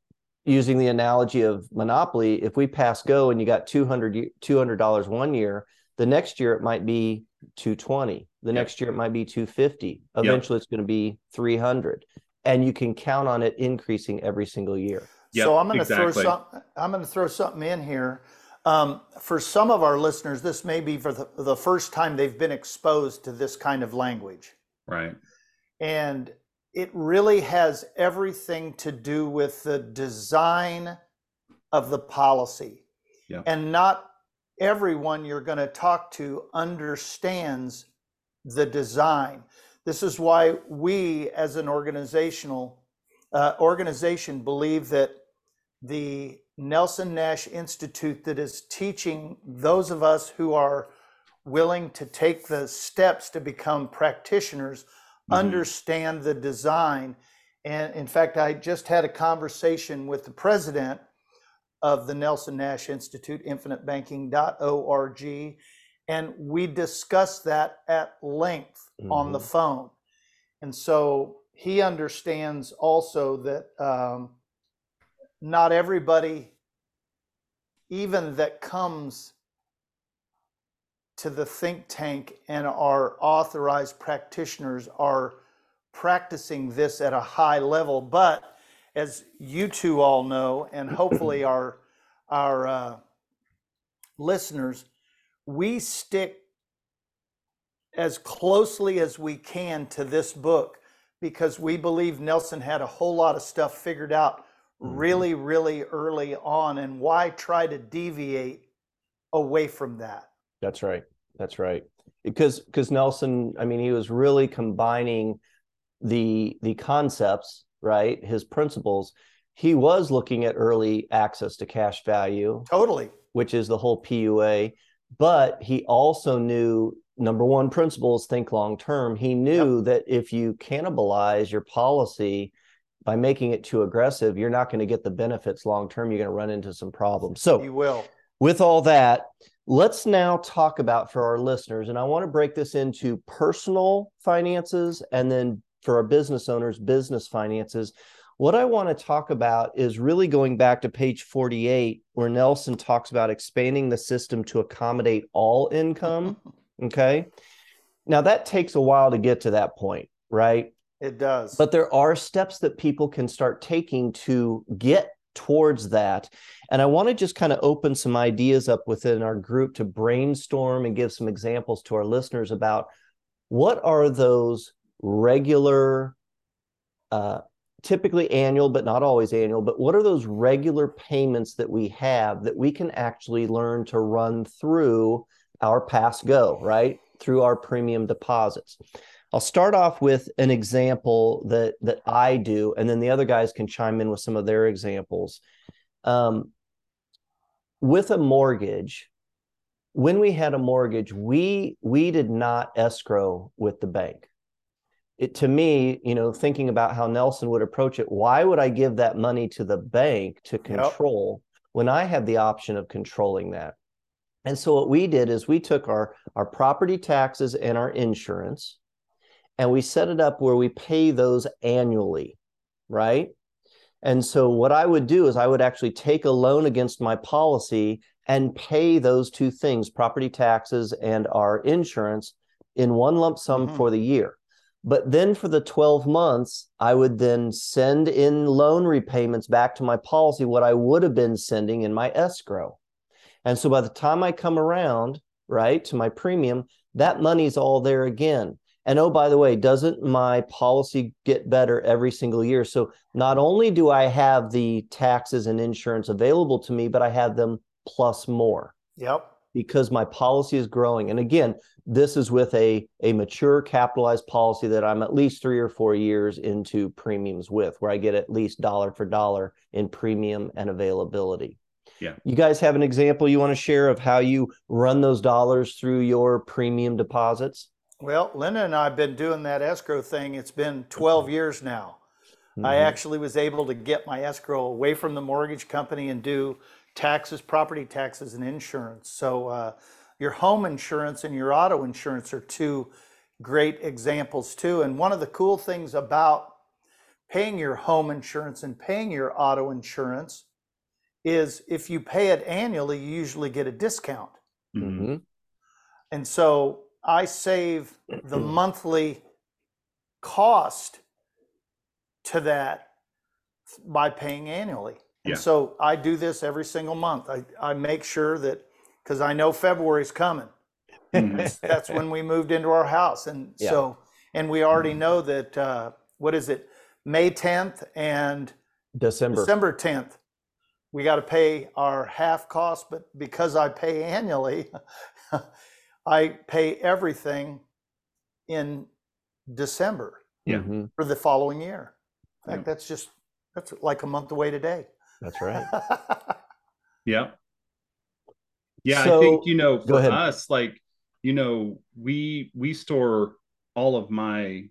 using 0.45 0.79
the 0.79 0.89
analogy 0.89 1.43
of 1.43 1.69
monopoly, 1.73 2.43
if 2.43 2.57
we 2.57 2.67
pass 2.67 3.03
go 3.03 3.31
and 3.31 3.41
you 3.41 3.47
got 3.47 3.67
200 3.67 4.31
$200 4.41 5.09
one 5.09 5.35
year, 5.35 5.67
the 5.97 6.07
next 6.07 6.41
year 6.41 6.55
it 6.55 6.63
might 6.63 6.87
be 6.87 7.25
220. 7.57 8.27
The 8.43 8.49
yep. 8.49 8.55
next 8.55 8.81
year 8.81 8.91
it 8.91 8.95
might 8.95 9.13
be 9.13 9.25
250. 9.25 10.03
Eventually 10.17 10.57
yep. 10.57 10.63
it's 10.63 10.67
going 10.67 10.81
to 10.81 10.87
be 10.87 11.19
300. 11.35 12.05
And 12.45 12.65
you 12.65 12.73
can 12.73 12.95
count 12.95 13.29
on 13.29 13.43
it 13.43 13.57
increasing 13.59 14.21
every 14.23 14.47
single 14.47 14.79
year. 14.79 15.07
Yep, 15.33 15.45
so 15.45 15.59
I'm 15.59 15.67
going 15.67 15.79
to 15.79 15.83
exactly. 15.83 16.13
throw 16.13 16.23
some, 16.23 16.63
I'm 16.77 16.91
going 16.91 17.03
to 17.03 17.09
throw 17.09 17.27
something 17.27 17.63
in 17.63 17.83
here. 17.83 18.23
Um, 18.65 19.03
for 19.21 19.41
some 19.41 19.71
of 19.71 19.83
our 19.83 19.99
listeners, 19.99 20.43
this 20.43 20.65
may 20.65 20.81
be 20.81 20.97
for 20.97 21.13
the, 21.13 21.29
the 21.37 21.57
first 21.57 21.93
time 21.93 22.17
they've 22.17 22.39
been 22.39 22.53
exposed 22.53 23.25
to 23.25 23.33
this 23.33 23.57
kind 23.57 23.83
of 23.83 23.95
language. 23.95 24.53
Right. 24.87 25.15
And 25.81 26.33
it 26.75 26.91
really 26.93 27.41
has 27.41 27.85
everything 27.97 28.75
to 28.75 28.93
do 28.93 29.29
with 29.29 29.63
the 29.63 29.79
design 29.79 30.97
of 31.73 31.91
the 31.91 31.99
policy. 31.99 32.85
Yeah. 33.29 33.43
And 33.47 33.73
not 33.73 34.11
everyone 34.61 35.25
you're 35.25 35.41
going 35.41 35.59
to 35.59 35.67
talk 35.67 36.11
to 36.13 36.45
understands 36.55 37.87
the 38.45 38.67
design. 38.67 39.43
This 39.85 40.03
is 40.03 40.19
why 40.19 40.57
we, 40.69 41.31
as 41.31 41.57
an 41.57 41.69
organizational 41.69 42.83
uh, 43.33 43.55
organization, 43.61 44.41
believe 44.41 44.89
that 44.89 45.11
the 45.83 46.39
Nelson 46.57 47.15
Nash 47.15 47.47
Institute 47.47 48.25
that 48.25 48.39
is 48.39 48.63
teaching 48.71 49.37
those 49.47 49.91
of 49.91 50.03
us 50.03 50.29
who 50.29 50.53
are 50.53 50.89
willing 51.45 51.91
to 51.91 52.05
take 52.05 52.47
the 52.47 52.67
steps 52.67 53.31
to 53.31 53.41
become 53.41 53.89
practitioners 53.89 54.85
mm-hmm. 55.31 55.35
understand 55.35 56.23
the 56.23 56.35
design. 56.35 57.17
And 57.65 57.95
in 57.95 58.07
fact, 58.07 58.37
I 58.37 58.55
just 58.55 58.89
had 58.89 59.05
a 59.05 59.09
conversation 59.09 60.07
with 60.07 60.25
the 60.25 60.31
president 60.31 61.01
of 61.83 62.07
the 62.07 62.15
Nelson 62.15 62.57
Nash 62.57 62.89
Institute, 62.89 63.45
infinitebanking.org, 63.47 65.57
and 66.09 66.35
we 66.39 66.67
discussed 66.67 67.45
that 67.45 67.79
at 67.89 68.15
length 68.23 68.91
mm-hmm. 69.01 69.13
on 69.13 69.33
the 69.33 69.39
mm-hmm. 69.39 69.49
phone. 69.49 69.91
And 70.63 70.75
so 70.75 71.37
he 71.53 71.83
understands 71.83 72.73
also 72.73 73.37
that 73.39 73.67
um, 73.79 74.31
not 75.41 75.73
everybody, 75.73 76.51
even 77.91 78.37
that 78.37 78.61
comes 78.61 79.33
to 81.19 81.31
the 81.31 81.45
think 81.45 81.85
tank 81.89 82.35
and 82.49 82.67
our 82.67 83.17
authorized 83.21 83.99
practitioners 83.99 84.89
are 84.99 85.35
practicing 85.93 86.71
this 86.71 87.01
at 87.01 87.13
a 87.13 87.21
high 87.21 87.59
level. 87.59 88.01
But 88.01 88.57
as 88.95 89.25
you 89.39 89.69
two 89.69 90.01
all 90.01 90.23
know, 90.23 90.69
and 90.73 90.89
hopefully 90.89 91.45
our 91.45 91.79
our 92.29 92.67
uh, 92.67 92.97
listeners, 94.19 94.85
we 95.47 95.79
stick 95.79 96.39
as 97.97 98.19
closely 98.19 99.01
as 99.01 99.19
we 99.19 99.37
can 99.37 99.87
to 99.87 100.05
this 100.05 100.33
book 100.33 100.79
because 101.21 101.59
we 101.59 101.77
believe 101.77 102.21
Nelson 102.21 102.61
had 102.61 102.81
a 102.81 102.87
whole 102.87 103.17
lot 103.17 103.35
of 103.35 103.43
stuff 103.43 103.79
figured 103.79 104.13
out 104.13 104.45
mm-hmm. 104.81 104.97
really, 104.97 105.35
really 105.35 105.83
early 105.83 106.37
on. 106.37 106.79
And 106.79 107.01
why 107.01 107.31
try 107.31 107.67
to 107.67 107.79
deviate 107.79 108.69
away 109.33 109.67
from 109.67 109.99
that? 109.99 110.28
That's 110.61 110.83
right. 110.83 111.03
That's 111.39 111.59
right. 111.59 111.85
Because 112.25 112.61
because 112.61 112.91
Nelson, 112.91 113.55
I 113.59 113.65
mean, 113.65 113.81
he 113.81 113.93
was 113.93 114.11
really 114.11 114.49
combining 114.49 115.39
the 116.01 116.59
the 116.63 116.75
concepts, 116.75 117.65
right? 117.81 118.23
His 118.25 118.45
principles. 118.45 119.13
He 119.55 119.75
was 119.75 120.11
looking 120.11 120.45
at 120.45 120.55
early 120.57 121.09
access 121.11 121.57
to 121.57 121.67
cash 121.67 122.05
value. 122.05 122.63
Totally. 122.71 123.11
Which 123.33 123.55
is 123.55 123.67
the 123.67 123.79
whole 123.79 124.03
PUA. 124.03 124.73
But 125.19 125.63
he 125.63 125.85
also 125.85 126.39
knew 126.39 126.93
number 127.17 127.45
one 127.45 127.71
principles 127.71 128.27
think 128.27 128.53
long 128.53 128.77
term. 128.77 129.17
He 129.17 129.35
knew 129.35 129.77
yep. 129.79 129.85
that 129.87 130.05
if 130.07 130.33
you 130.33 130.55
cannibalize 130.55 131.51
your 131.51 131.63
policy 131.63 132.53
by 133.05 133.17
making 133.17 133.53
it 133.53 133.65
too 133.65 133.83
aggressive, 133.83 134.39
you're 134.39 134.51
not 134.51 134.71
going 134.71 134.81
to 134.81 134.87
get 134.87 135.03
the 135.03 135.11
benefits 135.11 135.67
long 135.67 135.89
term. 135.89 136.11
You're 136.11 136.19
going 136.19 136.31
to 136.31 136.35
run 136.35 136.51
into 136.51 136.73
some 136.73 136.93
problems. 136.93 137.43
So 137.43 137.63
you 137.63 137.73
will. 137.73 138.05
With 138.41 138.61
all 138.61 138.83
that, 138.83 139.23
Let's 139.71 140.07
now 140.07 140.39
talk 140.39 140.79
about 140.79 141.13
for 141.13 141.23
our 141.23 141.39
listeners, 141.39 141.91
and 141.91 141.99
I 141.99 142.03
want 142.05 142.23
to 142.23 142.27
break 142.27 142.55
this 142.55 142.75
into 142.75 143.19
personal 143.27 144.11
finances 144.19 145.03
and 145.13 145.31
then 145.31 145.61
for 145.83 145.97
our 145.97 146.03
business 146.03 146.49
owners, 146.49 146.79
business 146.79 147.29
finances. 147.29 147.93
What 148.39 148.55
I 148.55 148.65
want 148.65 148.89
to 148.89 149.05
talk 149.05 149.29
about 149.29 149.73
is 149.77 149.99
really 149.99 150.27
going 150.27 150.57
back 150.57 150.81
to 150.81 150.89
page 150.89 151.25
48, 151.25 152.03
where 152.15 152.31
Nelson 152.31 152.79
talks 152.79 153.11
about 153.11 153.29
expanding 153.29 153.91
the 153.91 153.99
system 153.99 154.43
to 154.45 154.61
accommodate 154.61 155.27
all 155.35 155.69
income. 155.71 156.39
Okay. 156.81 157.27
Now, 158.07 158.21
that 158.21 158.47
takes 158.47 158.77
a 158.77 158.81
while 158.81 159.11
to 159.11 159.19
get 159.19 159.41
to 159.41 159.51
that 159.51 159.77
point, 159.77 160.09
right? 160.31 160.73
It 161.01 161.19
does. 161.19 161.57
But 161.57 161.73
there 161.73 161.93
are 161.93 162.15
steps 162.15 162.61
that 162.61 162.79
people 162.79 163.09
can 163.09 163.27
start 163.27 163.61
taking 163.63 164.13
to 164.13 164.65
get 164.79 165.11
towards 165.35 165.91
that. 165.91 166.29
And 166.71 166.83
I 166.83 166.87
want 166.87 167.09
to 167.09 167.15
just 167.15 167.35
kind 167.35 167.53
of 167.53 167.61
open 167.63 167.95
some 167.95 168.17
ideas 168.17 168.69
up 168.69 168.85
within 168.87 169.23
our 169.23 169.37
group 169.37 169.75
to 169.75 169.85
brainstorm 169.85 170.85
and 170.85 170.97
give 170.97 171.13
some 171.13 171.29
examples 171.29 171.83
to 171.85 171.95
our 171.95 172.05
listeners 172.05 172.51
about 172.51 172.89
what 173.49 173.81
are 173.85 174.11
those 174.11 174.73
regular, 175.01 176.15
uh, 177.11 177.41
typically 177.83 178.31
annual, 178.31 178.69
but 178.69 178.85
not 178.85 179.03
always 179.03 179.33
annual, 179.33 179.63
but 179.63 179.79
what 179.79 179.95
are 179.95 180.03
those 180.03 180.27
regular 180.27 180.89
payments 180.89 181.55
that 181.55 181.71
we 181.71 181.89
have 181.89 182.45
that 182.45 182.57
we 182.57 182.73
can 182.73 182.91
actually 182.91 183.47
learn 183.47 183.85
to 183.87 183.99
run 183.99 184.45
through 184.45 185.25
our 185.61 185.81
pass 185.81 186.23
go, 186.23 186.59
right? 186.61 186.99
Through 187.21 187.43
our 187.43 187.57
premium 187.57 188.07
deposits. 188.07 188.79
I'll 189.33 189.41
start 189.41 189.75
off 189.75 190.01
with 190.01 190.29
an 190.39 190.51
example 190.51 191.45
that 191.49 191.75
that 191.83 192.01
I 192.07 192.39
do, 192.39 192.75
and 192.77 192.89
then 192.89 193.01
the 193.01 193.11
other 193.11 193.27
guys 193.27 193.53
can 193.53 193.67
chime 193.67 194.01
in 194.01 194.11
with 194.11 194.21
some 194.21 194.37
of 194.37 194.47
their 194.47 194.67
examples. 194.67 195.41
Um, 196.05 196.53
with 197.81 198.11
a 198.11 198.19
mortgage, 198.19 199.11
when 199.93 200.19
we 200.19 200.33
had 200.33 200.55
a 200.55 200.59
mortgage, 200.59 201.13
we 201.13 201.77
we 201.83 202.11
did 202.11 202.31
not 202.31 202.73
escrow 202.77 203.53
with 203.59 203.81
the 203.81 203.87
bank. 203.87 204.31
It 205.19 205.35
to 205.37 205.49
me, 205.49 206.01
you 206.05 206.15
know, 206.15 206.33
thinking 206.33 206.71
about 206.71 206.95
how 206.95 207.07
Nelson 207.07 207.51
would 207.51 207.63
approach 207.63 207.99
it, 207.99 208.11
why 208.11 208.45
would 208.45 208.59
I 208.59 208.71
give 208.71 208.97
that 208.97 209.19
money 209.19 209.49
to 209.49 209.65
the 209.65 209.77
bank 209.77 210.41
to 210.45 210.59
control 210.59 211.43
yep. 211.43 211.61
when 211.73 211.89
I 211.89 212.05
have 212.05 212.25
the 212.25 212.39
option 212.39 212.79
of 212.79 212.89
controlling 212.89 213.51
that? 213.51 213.75
And 214.47 214.59
so 214.59 214.75
what 214.75 214.89
we 214.89 215.07
did 215.07 215.29
is 215.29 215.47
we 215.47 215.61
took 215.61 215.87
our 215.87 216.15
our 216.35 216.47
property 216.47 216.97
taxes 216.97 217.55
and 217.55 217.77
our 217.77 217.91
insurance 217.91 218.78
and 219.59 219.71
we 219.71 219.81
set 219.81 220.09
it 220.09 220.21
up 220.21 220.41
where 220.41 220.57
we 220.57 220.69
pay 220.69 221.11
those 221.11 221.47
annually, 221.63 222.39
right? 222.89 223.29
And 224.03 224.25
so 224.25 224.49
what 224.49 224.71
I 224.71 224.87
would 224.87 225.07
do 225.07 225.27
is 225.27 225.37
I 225.37 225.49
would 225.49 225.61
actually 225.61 225.91
take 225.91 226.25
a 226.25 226.31
loan 226.31 226.67
against 226.67 227.01
my 227.01 227.17
policy 227.17 228.01
and 228.27 228.55
pay 228.55 228.99
those 228.99 229.31
two 229.31 229.51
things, 229.51 229.91
property 229.91 230.29
taxes 230.29 230.93
and 230.93 231.27
our 231.33 231.59
insurance 231.59 232.35
in 232.77 232.95
one 232.95 233.17
lump 233.17 233.39
sum 233.39 233.67
mm-hmm. 233.67 233.77
for 233.77 233.91
the 233.91 233.99
year. 233.99 234.35
But 234.85 235.11
then 235.11 235.35
for 235.35 235.49
the 235.49 235.61
12 235.61 236.07
months, 236.07 236.71
I 236.79 236.95
would 236.95 237.19
then 237.19 237.51
send 237.51 238.07
in 238.07 238.47
loan 238.47 238.85
repayments 238.85 239.49
back 239.49 239.75
to 239.77 239.83
my 239.83 239.97
policy, 239.97 240.45
what 240.45 240.63
I 240.63 240.73
would 240.75 241.03
have 241.03 241.15
been 241.15 241.37
sending 241.37 241.83
in 241.83 241.93
my 241.93 242.13
escrow. 242.15 242.79
And 243.45 243.59
so 243.59 243.69
by 243.69 243.81
the 243.81 243.89
time 243.89 244.23
I 244.23 244.31
come 244.31 244.59
around, 244.59 245.21
right, 245.49 245.85
to 245.87 245.97
my 245.97 246.09
premium, 246.09 246.67
that 246.95 247.21
money's 247.21 247.57
all 247.57 247.81
there 247.81 248.05
again. 248.05 248.59
And 248.89 248.99
oh, 248.99 249.11
by 249.11 249.29
the 249.29 249.37
way, 249.37 249.55
doesn't 249.55 250.03
my 250.03 250.41
policy 250.49 251.13
get 251.27 251.51
better 251.51 251.83
every 251.83 252.11
single 252.11 252.43
year? 252.43 252.65
So 252.65 252.91
not 253.13 253.37
only 253.37 253.71
do 253.71 253.91
I 253.91 254.05
have 254.05 254.51
the 254.51 254.87
taxes 254.91 255.47
and 255.47 255.61
insurance 255.61 256.09
available 256.09 256.59
to 256.61 256.73
me, 256.73 256.89
but 256.89 257.03
I 257.03 257.11
have 257.11 257.37
them 257.37 257.61
plus 257.87 258.27
more. 258.27 258.75
Yep. 258.97 259.31
Because 259.53 259.91
my 259.91 260.07
policy 260.07 260.57
is 260.57 260.67
growing. 260.67 261.11
And 261.11 261.21
again, 261.21 261.55
this 261.85 262.17
is 262.17 262.31
with 262.31 262.55
a, 262.55 262.89
a 263.03 263.13
mature 263.13 263.61
capitalized 263.61 264.27
policy 264.27 264.69
that 264.69 264.85
I'm 264.85 265.03
at 265.03 265.15
least 265.15 265.43
three 265.43 265.59
or 265.59 265.69
four 265.69 265.95
years 265.95 266.39
into 266.39 266.89
premiums 266.89 267.51
with, 267.51 267.77
where 267.81 267.91
I 267.91 267.99
get 267.99 268.15
at 268.15 268.31
least 268.31 268.63
dollar 268.63 268.91
for 268.91 269.05
dollar 269.05 269.53
in 269.75 269.91
premium 269.91 270.51
and 270.57 270.71
availability. 270.71 271.59
Yeah. 272.01 272.15
You 272.25 272.37
guys 272.37 272.59
have 272.61 272.75
an 272.75 272.83
example 272.83 273.29
you 273.29 273.39
want 273.39 273.51
to 273.51 273.63
share 273.63 273.89
of 273.91 273.99
how 273.99 274.21
you 274.21 274.51
run 274.69 275.03
those 275.03 275.21
dollars 275.21 275.75
through 275.75 276.01
your 276.01 276.41
premium 276.41 276.97
deposits? 276.97 277.69
Well, 278.01 278.31
Linda 278.35 278.65
and 278.65 278.75
I 278.75 278.85
have 278.85 278.97
been 278.97 279.17
doing 279.17 279.43
that 279.43 279.61
escrow 279.61 280.03
thing. 280.03 280.35
It's 280.35 280.53
been 280.53 280.85
12 280.89 281.29
years 281.29 281.63
now. 281.63 281.97
Mm-hmm. 282.53 282.67
I 282.67 282.77
actually 282.77 283.19
was 283.19 283.37
able 283.37 283.67
to 283.67 283.75
get 283.75 284.07
my 284.07 284.23
escrow 284.23 284.67
away 284.67 284.95
from 284.95 285.15
the 285.15 285.21
mortgage 285.21 285.67
company 285.67 286.09
and 286.09 286.23
do 286.23 286.59
taxes, 286.95 287.41
property 287.41 287.85
taxes, 287.85 288.35
and 288.35 288.45
insurance. 288.45 289.11
So, 289.11 289.49
uh, 289.49 289.73
your 290.21 290.31
home 290.31 290.65
insurance 290.65 291.25
and 291.25 291.35
your 291.35 291.53
auto 291.53 291.85
insurance 291.85 292.33
are 292.33 292.41
two 292.41 292.89
great 293.41 293.79
examples, 293.83 294.55
too. 294.57 294.83
And 294.83 294.99
one 294.99 295.13
of 295.13 295.21
the 295.21 295.27
cool 295.29 295.57
things 295.57 295.95
about 295.95 296.55
paying 297.31 297.59
your 297.59 297.77
home 297.77 298.11
insurance 298.11 298.63
and 298.63 298.79
paying 298.79 299.13
your 299.13 299.33
auto 299.41 299.71
insurance 299.71 300.45
is 301.25 301.63
if 301.69 301.91
you 301.91 302.01
pay 302.01 302.29
it 302.29 302.45
annually, 302.47 302.99
you 302.99 303.15
usually 303.15 303.51
get 303.51 303.67
a 303.67 303.73
discount. 303.73 304.31
Mm-hmm. 304.75 305.17
And 306.11 306.27
so 306.27 306.81
I 307.05 307.25
save 307.25 307.93
the 308.25 308.39
monthly 308.59 309.23
cost 310.21 311.01
to 312.25 312.41
that 312.41 312.89
by 313.87 314.11
paying 314.11 314.49
annually. 314.49 314.97
And 315.25 315.33
yeah. 315.33 315.41
so 315.41 315.75
I 315.81 315.97
do 315.97 316.17
this 316.17 316.43
every 316.43 316.65
single 316.65 316.95
month. 316.95 317.29
I, 317.29 317.45
I 317.61 317.75
make 317.75 318.05
sure 318.05 318.39
that 318.39 318.65
because 319.03 319.21
I 319.21 319.33
know 319.33 319.53
February's 319.53 320.13
coming. 320.13 320.49
Mm-hmm. 321.15 321.37
that's, 321.37 321.57
that's, 321.57 321.89
when 321.89 322.11
we 322.11 322.21
moved 322.23 322.53
into 322.53 322.69
our 322.69 322.85
house. 322.85 323.27
And 323.27 323.55
yeah. 323.59 323.71
so, 323.71 323.99
and 324.35 324.49
we 324.49 324.63
already 324.63 324.91
mm-hmm. 324.91 324.99
know 324.99 325.23
that, 325.23 325.57
uh, 325.59 325.91
what 326.19 326.35
is 326.35 326.49
it, 326.49 326.69
May 327.05 327.31
10th 327.31 327.85
and 327.97 328.53
December. 328.97 329.41
December 329.41 329.73
10th. 329.73 330.19
We 330.93 331.05
got 331.05 331.17
to 331.17 331.23
pay 331.23 331.69
our 331.77 332.07
half 332.07 332.49
cost, 332.49 332.87
but 332.91 333.07
because 333.19 333.57
I 333.57 333.69
pay 333.69 334.03
annually, 334.05 334.71
I 336.09 336.29
pay 336.29 336.75
everything 336.77 337.61
in 338.49 338.87
December 339.53 340.23
yeah. 340.47 340.57
Mm-hmm. 340.57 340.85
for 340.97 341.05
the 341.05 341.17
following 341.17 341.61
year. 341.61 341.95
In 342.47 342.53
fact, 342.53 342.67
yeah. 342.67 342.73
that's 342.73 342.89
just 342.89 343.11
that's 343.55 343.75
like 343.83 344.03
a 344.03 344.07
month 344.07 344.33
away 344.33 344.51
today. 344.51 344.87
That's 345.21 345.41
right. 345.41 345.67
yeah. 347.05 347.31
Yeah, 348.85 349.05
so, 349.05 349.19
I 349.19 349.21
think 349.21 349.47
you 349.47 349.55
know 349.55 349.79
for 349.81 349.97
us, 349.97 350.49
like 350.49 350.81
you 351.23 351.33
know, 351.33 351.81
we 352.01 352.51
we 352.55 352.73
store 352.73 353.35
all 353.75 353.97
of 353.97 354.11
my 354.11 354.65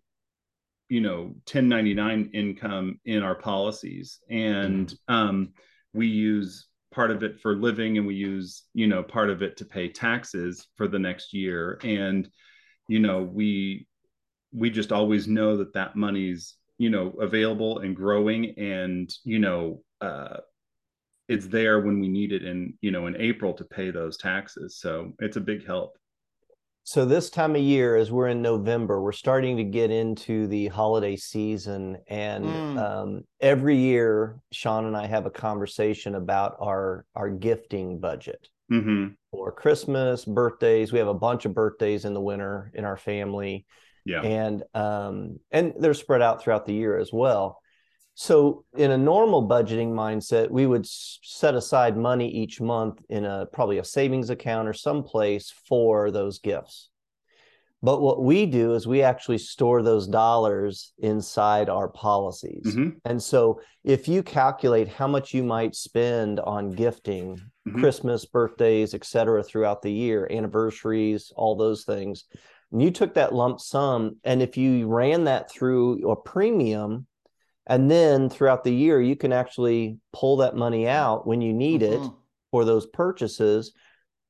you 0.89 1.01
know 1.01 1.35
1099 1.51 2.31
income 2.33 2.99
in 3.05 3.21
our 3.21 3.35
policies 3.35 4.19
and 4.29 4.93
um 5.09 5.49
we 5.93 6.07
use 6.07 6.66
part 6.97 7.11
of 7.11 7.21
it 7.21 7.39
for 7.39 7.55
living 7.55 7.99
and 7.99 8.07
we 8.07 8.15
use 8.15 8.63
you 8.73 8.87
know 8.87 9.03
part 9.03 9.29
of 9.29 9.43
it 9.43 9.55
to 9.55 9.63
pay 9.63 9.87
taxes 9.87 10.65
for 10.77 10.87
the 10.87 10.97
next 10.97 11.31
year. 11.31 11.79
And 11.83 12.27
you 12.87 12.99
know 12.99 13.21
we 13.21 13.85
we 14.51 14.71
just 14.71 14.91
always 14.91 15.27
know 15.27 15.57
that 15.57 15.73
that 15.75 15.95
money's 15.95 16.55
you 16.79 16.89
know 16.89 17.11
available 17.21 17.79
and 17.79 17.95
growing. 17.95 18.57
And 18.57 19.13
you 19.23 19.37
know 19.37 19.83
uh 20.01 20.37
it's 21.27 21.45
there 21.45 21.81
when 21.81 21.99
we 21.99 22.07
need 22.07 22.31
it 22.31 22.43
in 22.43 22.73
you 22.81 22.89
know 22.89 23.05
in 23.05 23.15
april 23.17 23.53
to 23.53 23.63
pay 23.63 23.91
those 23.91 24.17
taxes. 24.17 24.79
So 24.79 25.13
it's 25.19 25.37
a 25.37 25.47
big 25.51 25.67
help 25.67 25.99
so 26.87 27.03
this 27.03 27.29
time 27.29 27.53
of 27.53 27.61
year, 27.61 27.97
as 27.97 28.13
we're 28.13 28.29
in 28.29 28.41
November, 28.41 29.01
we're 29.01 29.11
starting 29.11 29.57
to 29.57 29.65
get 29.65 29.91
into 29.91 30.47
the 30.47 30.67
holiday 30.67 31.17
season, 31.17 31.97
and 32.07 32.45
mm. 32.45 32.79
um, 32.79 33.23
every 33.41 33.75
year, 33.75 34.39
Sean 34.53 34.85
and 34.85 34.95
I 34.95 35.05
have 35.05 35.25
a 35.25 35.29
conversation 35.29 36.15
about 36.15 36.55
our 36.61 37.03
our 37.13 37.29
gifting 37.29 37.99
budget 37.99 38.47
mm-hmm. 38.71 39.07
for 39.31 39.51
Christmas, 39.51 40.23
birthdays. 40.23 40.93
We 40.93 40.99
have 40.99 41.09
a 41.09 41.13
bunch 41.13 41.43
of 41.43 41.53
birthdays 41.53 42.05
in 42.05 42.13
the 42.13 42.21
winter 42.21 42.71
in 42.73 42.85
our 42.85 42.95
family, 42.95 43.65
yeah, 44.05 44.21
and 44.21 44.63
um, 44.73 45.41
and 45.51 45.73
they're 45.77 45.93
spread 45.93 46.21
out 46.21 46.41
throughout 46.41 46.65
the 46.65 46.73
year 46.73 46.97
as 46.97 47.11
well. 47.11 47.59
So, 48.19 48.65
in 48.75 48.89
a 48.89 48.97
normal 48.97 49.47
budgeting 49.47 49.91
mindset, 49.91 50.49
we 50.49 50.65
would 50.65 50.87
set 50.87 51.53
aside 51.53 51.95
money 51.95 52.27
each 52.27 52.59
month 52.59 52.99
in 53.09 53.25
a 53.25 53.45
probably 53.45 53.77
a 53.77 53.83
savings 53.83 54.31
account 54.31 54.67
or 54.67 54.73
someplace 54.73 55.53
for 55.69 56.09
those 56.09 56.39
gifts. 56.39 56.89
But 57.83 58.01
what 58.01 58.23
we 58.23 58.47
do 58.47 58.73
is 58.73 58.87
we 58.87 59.03
actually 59.03 59.37
store 59.37 59.83
those 59.83 60.07
dollars 60.07 60.93
inside 60.97 61.69
our 61.69 61.89
policies. 61.89 62.63
Mm-hmm. 62.65 62.97
And 63.05 63.21
so, 63.21 63.61
if 63.83 64.07
you 64.07 64.23
calculate 64.23 64.87
how 64.87 65.07
much 65.07 65.35
you 65.35 65.43
might 65.43 65.75
spend 65.75 66.39
on 66.39 66.71
gifting, 66.71 67.35
mm-hmm. 67.35 67.79
Christmas, 67.79 68.25
birthdays, 68.25 68.95
et 68.95 69.05
cetera, 69.05 69.43
throughout 69.43 69.83
the 69.83 69.93
year, 69.93 70.27
anniversaries, 70.31 71.31
all 71.35 71.55
those 71.55 71.83
things, 71.83 72.23
and 72.71 72.81
you 72.81 72.89
took 72.89 73.13
that 73.13 73.35
lump 73.35 73.59
sum, 73.59 74.15
and 74.23 74.41
if 74.41 74.57
you 74.57 74.87
ran 74.87 75.25
that 75.25 75.51
through 75.51 76.09
a 76.09 76.15
premium, 76.15 77.05
and 77.67 77.91
then 77.91 78.29
throughout 78.29 78.63
the 78.63 78.73
year, 78.73 79.01
you 79.01 79.15
can 79.15 79.33
actually 79.33 79.99
pull 80.13 80.37
that 80.37 80.55
money 80.55 80.87
out 80.87 81.27
when 81.27 81.41
you 81.41 81.53
need 81.53 81.81
mm-hmm. 81.81 82.05
it 82.05 82.11
for 82.49 82.63
those 82.63 82.87
purchases, 82.87 83.73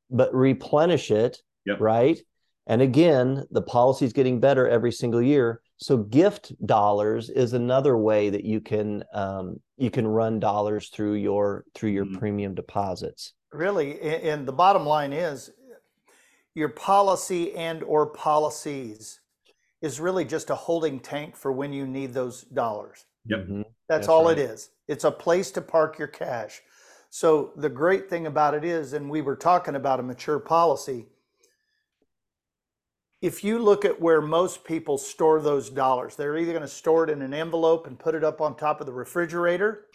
but 0.10 0.34
replenish 0.34 1.12
it, 1.12 1.38
yep. 1.66 1.80
right? 1.80 2.20
And 2.66 2.82
again, 2.82 3.46
the 3.52 3.62
policy 3.62 4.06
is 4.06 4.12
getting 4.12 4.40
better 4.40 4.68
every 4.68 4.92
single 4.92 5.22
year. 5.22 5.62
So 5.78 5.98
gift 5.98 6.54
dollars 6.66 7.30
is 7.30 7.54
another 7.54 7.96
way 7.96 8.32
that 8.32 8.44
you 8.44 8.60
can 8.60 9.04
um, 9.14 9.60
you 9.78 9.92
can 9.92 10.08
run 10.08 10.40
dollars 10.40 10.90
through 10.90 11.14
your 11.14 11.64
through 11.76 11.92
your 11.92 12.06
mm-hmm. 12.06 12.18
premium 12.18 12.56
deposits. 12.56 13.34
Really, 13.54 14.02
and 14.02 14.46
the 14.46 14.52
bottom 14.52 14.86
line 14.86 15.14
is 15.14 15.52
your 16.56 16.70
policy 16.70 17.56
and 17.56 17.84
or 17.84 18.08
policies 18.08 19.22
is 19.82 20.00
really 20.00 20.26
just 20.26 20.50
a 20.50 20.56
holding 20.56 21.00
tank 21.00 21.38
for 21.38 21.52
when 21.52 21.72
you 21.72 21.86
need 21.86 22.14
those 22.14 22.42
dollars. 22.42 23.06
Yep. 23.28 23.40
Mm-hmm. 23.40 23.58
That's, 23.58 23.72
That's, 23.90 24.08
all 24.08 24.26
right. 24.26 24.38
it 24.38 24.42
is. 24.42 24.70
It's 24.88 25.04
a 25.04 25.12
place 25.12 25.52
to 25.52 25.62
park 25.62 25.98
your 25.98 26.08
cash. 26.08 26.62
So 27.10 27.52
the 27.56 27.70
great 27.70 28.10
thing 28.10 28.28
about 28.28 28.54
it 28.54 28.64
is, 28.66 28.94
and 28.94 29.10
we 29.10 29.22
were 29.22 29.36
talking 29.36 29.76
about 29.76 30.00
a 30.00 30.04
mature 30.04 30.40
policy. 30.40 31.08
If 33.22 33.44
you 33.44 33.60
look 33.60 33.86
at 33.86 34.00
where 34.00 34.22
most 34.22 34.64
people 34.64 34.98
store 34.98 35.42
those 35.42 35.70
dollars, 35.70 36.16
they're 36.16 36.38
either 36.38 36.52
going 36.52 36.62
to 36.62 36.68
store 36.68 37.04
it 37.06 37.10
in 37.10 37.22
an 37.22 37.34
envelope 37.34 37.88
and 37.88 37.98
put 37.98 38.14
it 38.14 38.24
up 38.24 38.42
on 38.42 38.56
top 38.56 38.80
of 38.80 38.86
the 38.86 38.94
refrigerator, 38.94 39.86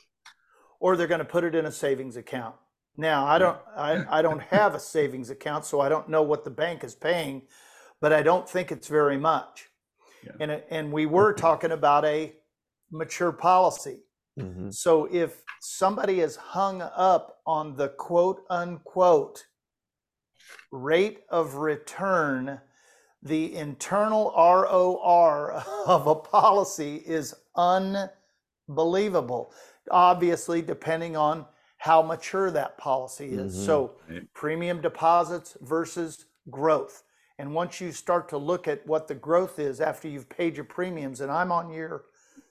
or 0.81 0.97
they're 0.97 1.07
going 1.07 1.19
to 1.19 1.25
put 1.25 1.45
it 1.45 1.55
in 1.55 1.67
a 1.67 1.73
savings 1.73 2.17
account. 2.17 2.57
Now, 2.97 3.27
I 3.27 3.39
don't, 3.39 3.59
I, 3.77 4.05
I 4.19 4.23
don't 4.23 4.43
have 4.43 4.75
a 4.75 4.81
savings 4.81 5.31
account, 5.31 5.65
so 5.65 5.81
I 5.81 5.89
don't 5.89 6.09
know 6.09 6.23
what 6.23 6.45
the 6.45 6.51
bank 6.51 6.83
is 6.83 6.95
paying, 6.95 7.43
but 8.01 8.13
I 8.13 8.23
don't 8.23 8.49
think 8.49 8.73
it's 8.73 8.89
very 8.89 9.17
much. 9.17 9.69
Yeah. 10.25 10.33
And, 10.41 10.63
and 10.71 10.93
we 10.93 11.07
were 11.07 11.33
talking 11.33 11.71
about 11.71 12.05
a 12.05 12.33
mature 12.93 13.33
policy. 13.33 14.01
Mm-hmm. 14.39 14.71
So 14.71 15.09
if 15.11 15.43
somebody 15.61 16.21
is 16.21 16.37
hung 16.37 16.83
up 16.83 17.41
on 17.47 17.77
the 17.77 17.89
quote 17.89 18.45
unquote 18.49 19.45
rate 20.71 21.21
of 21.29 21.57
return, 21.57 22.61
the 23.23 23.55
internal 23.55 24.33
ROR 24.37 25.65
of 25.87 26.07
a 26.07 26.15
policy 26.15 27.03
is 27.07 27.35
unbelievable. 27.57 29.53
Obviously, 29.91 30.63
depending 30.63 31.17
on 31.17 31.47
how 31.79 32.01
mature 32.01 32.51
that 32.53 32.79
policy 32.79 33.27
is. 33.27 33.55
Mm-hmm. 33.57 33.67
So, 33.67 33.97
premium 34.35 34.81
deposits 34.81 35.57
versus 35.63 36.27
growth. 36.49 37.03
And 37.39 37.55
once 37.55 37.81
you 37.81 37.91
start 37.91 38.29
to 38.29 38.39
look 38.39 38.69
at 38.69 38.87
what 38.87 39.09
the 39.09 39.17
growth 39.17 39.59
is 39.59 39.81
after 39.81 40.07
you've 40.07 40.29
paid 40.29 40.55
your 40.55 40.65
premiums, 40.65 41.21
and 41.21 41.31
I'm 41.31 41.51
on 41.51 41.73
year 41.73 42.03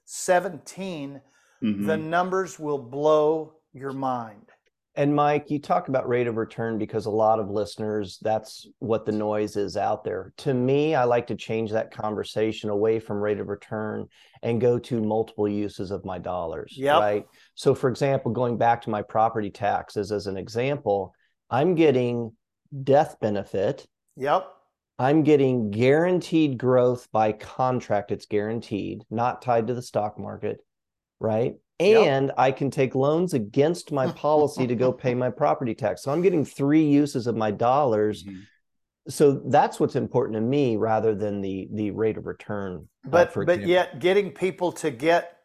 17, 0.06 1.22
mm-hmm. 1.64 1.86
the 1.86 1.98
numbers 1.98 2.60
will 2.60 2.78
blow 2.78 3.54
your 3.74 3.94
mind. 3.94 4.52
And 4.96 5.16
Mike, 5.16 5.50
you 5.50 5.58
talk 5.60 5.88
about 5.88 6.10
rate 6.10 6.28
of 6.28 6.36
return 6.36 6.78
because 6.78 7.06
a 7.06 7.12
lot 7.12 7.40
of 7.40 7.50
listeners, 7.50 8.20
that's 8.22 8.68
what 8.80 9.06
the 9.06 9.14
noise 9.14 9.56
is 9.56 9.78
out 9.78 10.04
there. 10.04 10.34
To 10.40 10.54
me, 10.54 10.96
I 10.96 11.06
like 11.06 11.28
to 11.28 11.36
change 11.36 11.72
that 11.72 11.92
conversation 11.92 12.70
away 12.70 13.00
from 13.00 13.22
rate 13.22 13.40
of 13.40 13.48
return 13.48 14.08
and 14.44 14.60
go 14.60 14.78
to 14.80 15.02
multiple 15.02 15.48
uses 15.48 15.92
of 15.92 16.04
my 16.04 16.20
dollars. 16.20 16.74
Yep. 16.76 17.00
Right. 17.00 17.26
So, 17.56 17.74
for 17.74 17.90
example, 17.90 18.32
going 18.32 18.58
back 18.58 18.82
to 18.82 18.90
my 18.90 19.02
property 19.02 19.50
taxes 19.50 20.12
as 20.12 20.28
an 20.28 20.36
example, 20.36 21.14
I'm 21.50 21.76
getting 21.76 22.34
death 22.84 23.16
benefit. 23.22 23.88
Yep. 24.18 24.46
I'm 25.02 25.24
getting 25.24 25.72
guaranteed 25.72 26.58
growth 26.58 27.08
by 27.12 27.32
contract. 27.32 28.12
It's 28.12 28.26
guaranteed, 28.26 29.04
not 29.10 29.42
tied 29.42 29.68
to 29.68 29.74
the 29.74 29.82
stock 29.82 30.20
market. 30.20 30.60
Right 31.20 31.56
and 31.82 32.28
yep. 32.28 32.36
I 32.38 32.52
can 32.52 32.70
take 32.70 32.94
loans 32.94 33.34
against 33.34 33.92
my 33.92 34.12
policy 34.12 34.68
to 34.68 34.76
go 34.76 34.92
pay 34.92 35.16
my 35.16 35.32
property 35.32 35.74
tax. 35.74 36.04
So 36.04 36.12
I'm 36.12 36.22
getting 36.22 36.46
three 36.46 36.84
uses 36.84 37.26
of 37.26 37.36
my 37.36 37.50
dollars. 37.50 38.24
Mm-hmm. 38.24 38.42
So 39.10 39.42
that's 39.48 39.80
what's 39.80 39.96
important 39.96 40.36
to 40.36 40.42
me 40.42 40.78
rather 40.78 41.16
than 41.16 41.42
the 41.42 41.68
the 41.74 41.90
rate 41.90 42.18
of 42.18 42.28
return. 42.28 42.88
But 43.04 43.36
uh, 43.36 43.46
but 43.46 43.66
yet 43.66 44.00
getting 44.00 44.30
people 44.30 44.72
to 44.74 44.92
get 44.92 45.38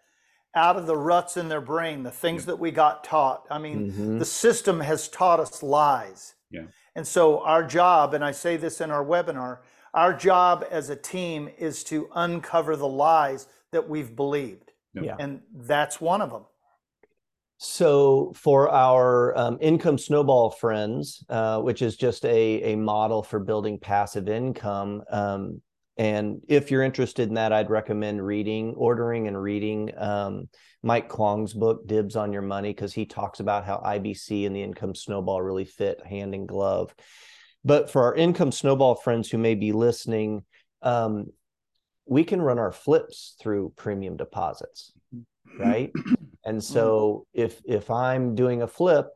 out 0.55 0.77
of 0.77 0.87
the 0.87 0.97
ruts 0.97 1.39
in 1.39 1.49
their 1.49 1.63
brain, 1.63 2.03
the 2.03 2.11
things 2.11 2.43
yeah. 2.43 2.47
that 2.47 2.57
we 2.57 2.71
got 2.71 3.03
taught. 3.03 3.45
I 3.51 3.59
mean, 3.59 3.91
mm-hmm. 3.91 4.19
the 4.19 4.25
system 4.27 4.81
has 4.81 5.09
taught 5.09 5.41
us 5.41 5.63
lies. 5.63 6.35
Yeah. 6.51 6.65
And 6.97 7.07
so 7.07 7.41
our 7.41 7.63
job, 7.63 8.15
and 8.15 8.25
I 8.25 8.33
say 8.33 8.57
this 8.57 8.81
in 8.81 8.91
our 8.91 9.05
webinar, 9.05 9.59
our 9.93 10.15
job 10.15 10.65
as 10.71 10.89
a 10.89 10.97
team 10.97 11.49
is 11.59 11.85
to 11.85 12.09
uncover 12.15 12.75
the 12.75 12.89
lies 12.89 13.47
that 13.71 13.87
we've 13.87 14.17
believed. 14.17 14.73
Yeah. 14.95 15.15
And 15.19 15.43
that's 15.55 16.01
one 16.01 16.23
of 16.23 16.31
them. 16.31 16.47
So, 17.59 18.33
for 18.35 18.69
our 18.71 19.37
um, 19.37 19.57
income 19.63 19.97
snowball 19.97 20.51
friends, 20.51 21.25
uh, 21.31 21.61
which 21.61 21.81
is 21.81 21.97
just 21.97 22.25
a, 22.27 22.63
a 22.73 22.77
model 22.77 23.23
for 23.23 23.41
building 23.41 23.79
passive 23.79 24.29
income, 24.29 25.03
um, 25.11 25.63
and 25.97 26.43
if 26.49 26.71
you're 26.71 26.83
interested 26.83 27.29
in 27.29 27.35
that, 27.35 27.53
I'd 27.53 27.71
recommend 27.71 28.25
reading, 28.25 28.75
ordering, 28.77 29.29
and 29.29 29.41
reading 29.41 29.91
um, 29.97 30.49
Mike 30.83 31.09
Kwong's 31.09 31.55
book, 31.55 31.87
Dibs 31.87 32.17
on 32.17 32.33
Your 32.33 32.43
Money, 32.43 32.71
because 32.71 32.93
he 32.93 33.07
talks 33.07 33.41
about 33.41 33.65
how 33.65 33.83
IBC 33.85 34.47
and 34.47 34.55
the 34.55 34.63
income 34.63 34.95
snowball 34.95 35.41
really 35.43 35.65
fit 35.65 36.05
hand 36.05 36.35
in 36.35 36.47
glove. 36.47 36.95
But 37.65 37.91
for 37.91 38.03
our 38.05 38.15
income 38.15 38.53
snowball 38.53 38.95
friends 38.95 39.31
who 39.31 39.39
may 39.39 39.55
be 39.55 39.73
listening, 39.73 40.45
um, 40.83 41.27
we 42.07 42.25
can 42.25 42.41
run 42.41 42.59
our 42.59 42.73
flips 42.73 43.37
through 43.41 43.73
premium 43.77 44.17
deposits 44.17 44.93
right 45.59 45.93
and 46.45 46.63
so 46.63 47.27
if 47.35 47.61
if 47.65 47.91
i'm 47.91 48.35
doing 48.35 48.63
a 48.63 48.67
flip 48.67 49.09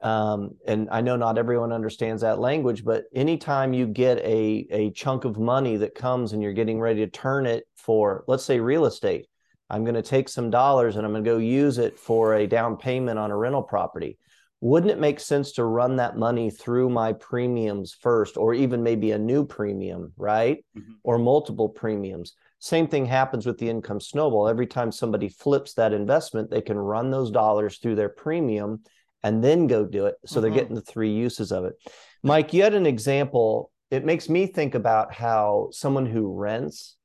um, 0.00 0.50
and 0.66 0.88
i 0.90 1.00
know 1.00 1.16
not 1.16 1.38
everyone 1.38 1.72
understands 1.72 2.22
that 2.22 2.38
language 2.38 2.84
but 2.84 3.04
anytime 3.14 3.72
you 3.72 3.86
get 3.86 4.18
a 4.18 4.66
a 4.70 4.90
chunk 4.92 5.24
of 5.24 5.38
money 5.38 5.76
that 5.76 5.94
comes 5.94 6.32
and 6.32 6.42
you're 6.42 6.52
getting 6.52 6.80
ready 6.80 7.00
to 7.04 7.10
turn 7.10 7.46
it 7.46 7.64
for 7.74 8.24
let's 8.28 8.44
say 8.44 8.60
real 8.60 8.84
estate 8.86 9.26
i'm 9.70 9.84
going 9.84 9.94
to 9.94 10.02
take 10.02 10.28
some 10.28 10.50
dollars 10.50 10.96
and 10.96 11.04
i'm 11.04 11.12
going 11.12 11.24
to 11.24 11.30
go 11.30 11.38
use 11.38 11.78
it 11.78 11.98
for 11.98 12.34
a 12.34 12.46
down 12.46 12.76
payment 12.76 13.18
on 13.18 13.30
a 13.30 13.36
rental 13.36 13.62
property. 13.62 14.18
Wouldn't 14.60 14.90
it 14.90 14.98
make 14.98 15.20
sense 15.20 15.52
to 15.52 15.64
run 15.64 15.96
that 15.96 16.16
money 16.16 16.50
through 16.50 16.88
my 16.88 17.12
premiums 17.12 17.94
first 17.94 18.36
or 18.36 18.54
even 18.54 18.82
maybe 18.82 19.12
a 19.12 19.18
new 19.18 19.44
premium 19.44 20.12
right? 20.16 20.64
Mm-hmm. 20.76 20.92
or 21.04 21.18
multiple 21.18 21.68
premiums. 21.68 22.34
Same 22.58 22.88
thing 22.88 23.06
happens 23.06 23.46
with 23.46 23.58
the 23.58 23.68
income 23.68 24.00
snowball. 24.00 24.48
Every 24.48 24.66
time 24.66 24.90
somebody 24.90 25.28
flips 25.28 25.74
that 25.74 25.92
investment 25.92 26.50
they 26.50 26.60
can 26.60 26.76
run 26.76 27.10
those 27.10 27.30
dollars 27.30 27.78
through 27.78 27.94
their 27.94 28.08
premium 28.08 28.82
and 29.22 29.42
then 29.42 29.66
go 29.66 29.84
do 29.84 30.06
it 30.06 30.16
so 30.24 30.34
mm-hmm. 30.34 30.42
they're 30.42 30.58
getting 30.58 30.74
the 30.74 30.80
three 30.80 31.12
uses 31.12 31.52
of 31.52 31.64
it 31.64 31.74
mike 32.22 32.52
you 32.52 32.62
had 32.62 32.74
an 32.74 32.86
example 32.86 33.70
it 33.90 34.04
makes 34.04 34.28
me 34.28 34.46
think 34.46 34.74
about 34.74 35.12
how 35.12 35.68
someone 35.72 36.06
who 36.06 36.34
rents 36.34 36.96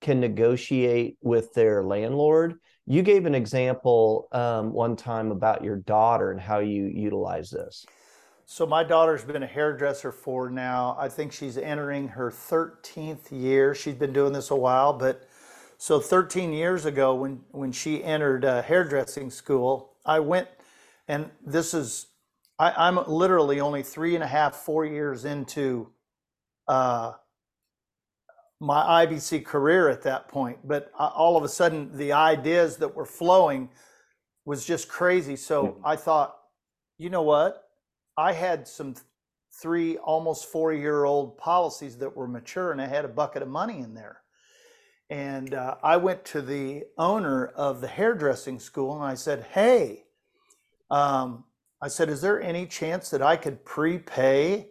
can 0.00 0.20
negotiate 0.20 1.16
with 1.22 1.52
their 1.54 1.82
landlord 1.82 2.58
you 2.86 3.02
gave 3.02 3.26
an 3.26 3.34
example 3.34 4.28
um, 4.30 4.72
one 4.72 4.94
time 4.94 5.32
about 5.32 5.64
your 5.64 5.76
daughter 5.76 6.30
and 6.30 6.40
how 6.40 6.60
you 6.60 6.84
utilize 6.86 7.50
this. 7.50 7.84
So 8.44 8.64
my 8.64 8.84
daughter's 8.84 9.24
been 9.24 9.42
a 9.42 9.46
hairdresser 9.46 10.12
for 10.12 10.48
now. 10.48 10.96
I 10.98 11.08
think 11.08 11.32
she's 11.32 11.58
entering 11.58 12.06
her 12.06 12.30
13th 12.30 13.32
year. 13.32 13.74
She's 13.74 13.96
been 13.96 14.12
doing 14.12 14.32
this 14.32 14.50
a 14.52 14.56
while, 14.56 14.92
but 14.92 15.28
so 15.78 15.98
13 15.98 16.52
years 16.52 16.86
ago, 16.86 17.14
when 17.16 17.40
when 17.50 17.72
she 17.72 18.02
entered 18.04 18.44
uh, 18.44 18.62
hairdressing 18.62 19.30
school, 19.30 19.92
I 20.06 20.20
went, 20.20 20.48
and 21.08 21.30
this 21.44 21.74
is, 21.74 22.06
I, 22.58 22.88
am 22.88 22.98
literally 23.06 23.60
only 23.60 23.82
three 23.82 24.14
and 24.14 24.24
a 24.24 24.26
half, 24.26 24.56
four 24.56 24.84
years 24.84 25.24
into 25.24 25.92
uh, 26.68 27.12
my 28.60 29.06
IBC 29.06 29.44
career 29.44 29.88
at 29.88 30.02
that 30.02 30.28
point. 30.28 30.58
But 30.64 30.90
uh, 30.98 31.10
all 31.14 31.36
of 31.36 31.44
a 31.44 31.48
sudden, 31.48 31.96
the 31.96 32.12
ideas 32.12 32.76
that 32.78 32.94
were 32.94 33.04
flowing 33.04 33.68
was 34.44 34.64
just 34.64 34.88
crazy. 34.88 35.36
So 35.36 35.80
I 35.84 35.96
thought, 35.96 36.36
you 36.98 37.10
know 37.10 37.22
what? 37.22 37.64
I 38.16 38.32
had 38.32 38.66
some 38.66 38.94
three, 39.60 39.96
almost 39.98 40.50
four 40.50 40.72
year 40.72 41.04
old 41.04 41.36
policies 41.38 41.98
that 41.98 42.16
were 42.16 42.28
mature, 42.28 42.72
and 42.72 42.80
I 42.80 42.86
had 42.86 43.04
a 43.04 43.08
bucket 43.08 43.42
of 43.42 43.48
money 43.48 43.80
in 43.80 43.94
there. 43.94 44.22
And 45.08 45.54
uh, 45.54 45.76
I 45.82 45.98
went 45.98 46.24
to 46.26 46.42
the 46.42 46.84
owner 46.98 47.46
of 47.46 47.80
the 47.80 47.86
hairdressing 47.86 48.58
school 48.58 48.94
and 48.94 49.04
I 49.04 49.14
said, 49.14 49.46
Hey, 49.52 50.05
um, 50.90 51.44
I 51.80 51.88
said, 51.88 52.08
is 52.08 52.20
there 52.20 52.40
any 52.40 52.66
chance 52.66 53.10
that 53.10 53.22
I 53.22 53.36
could 53.36 53.64
prepay 53.64 54.68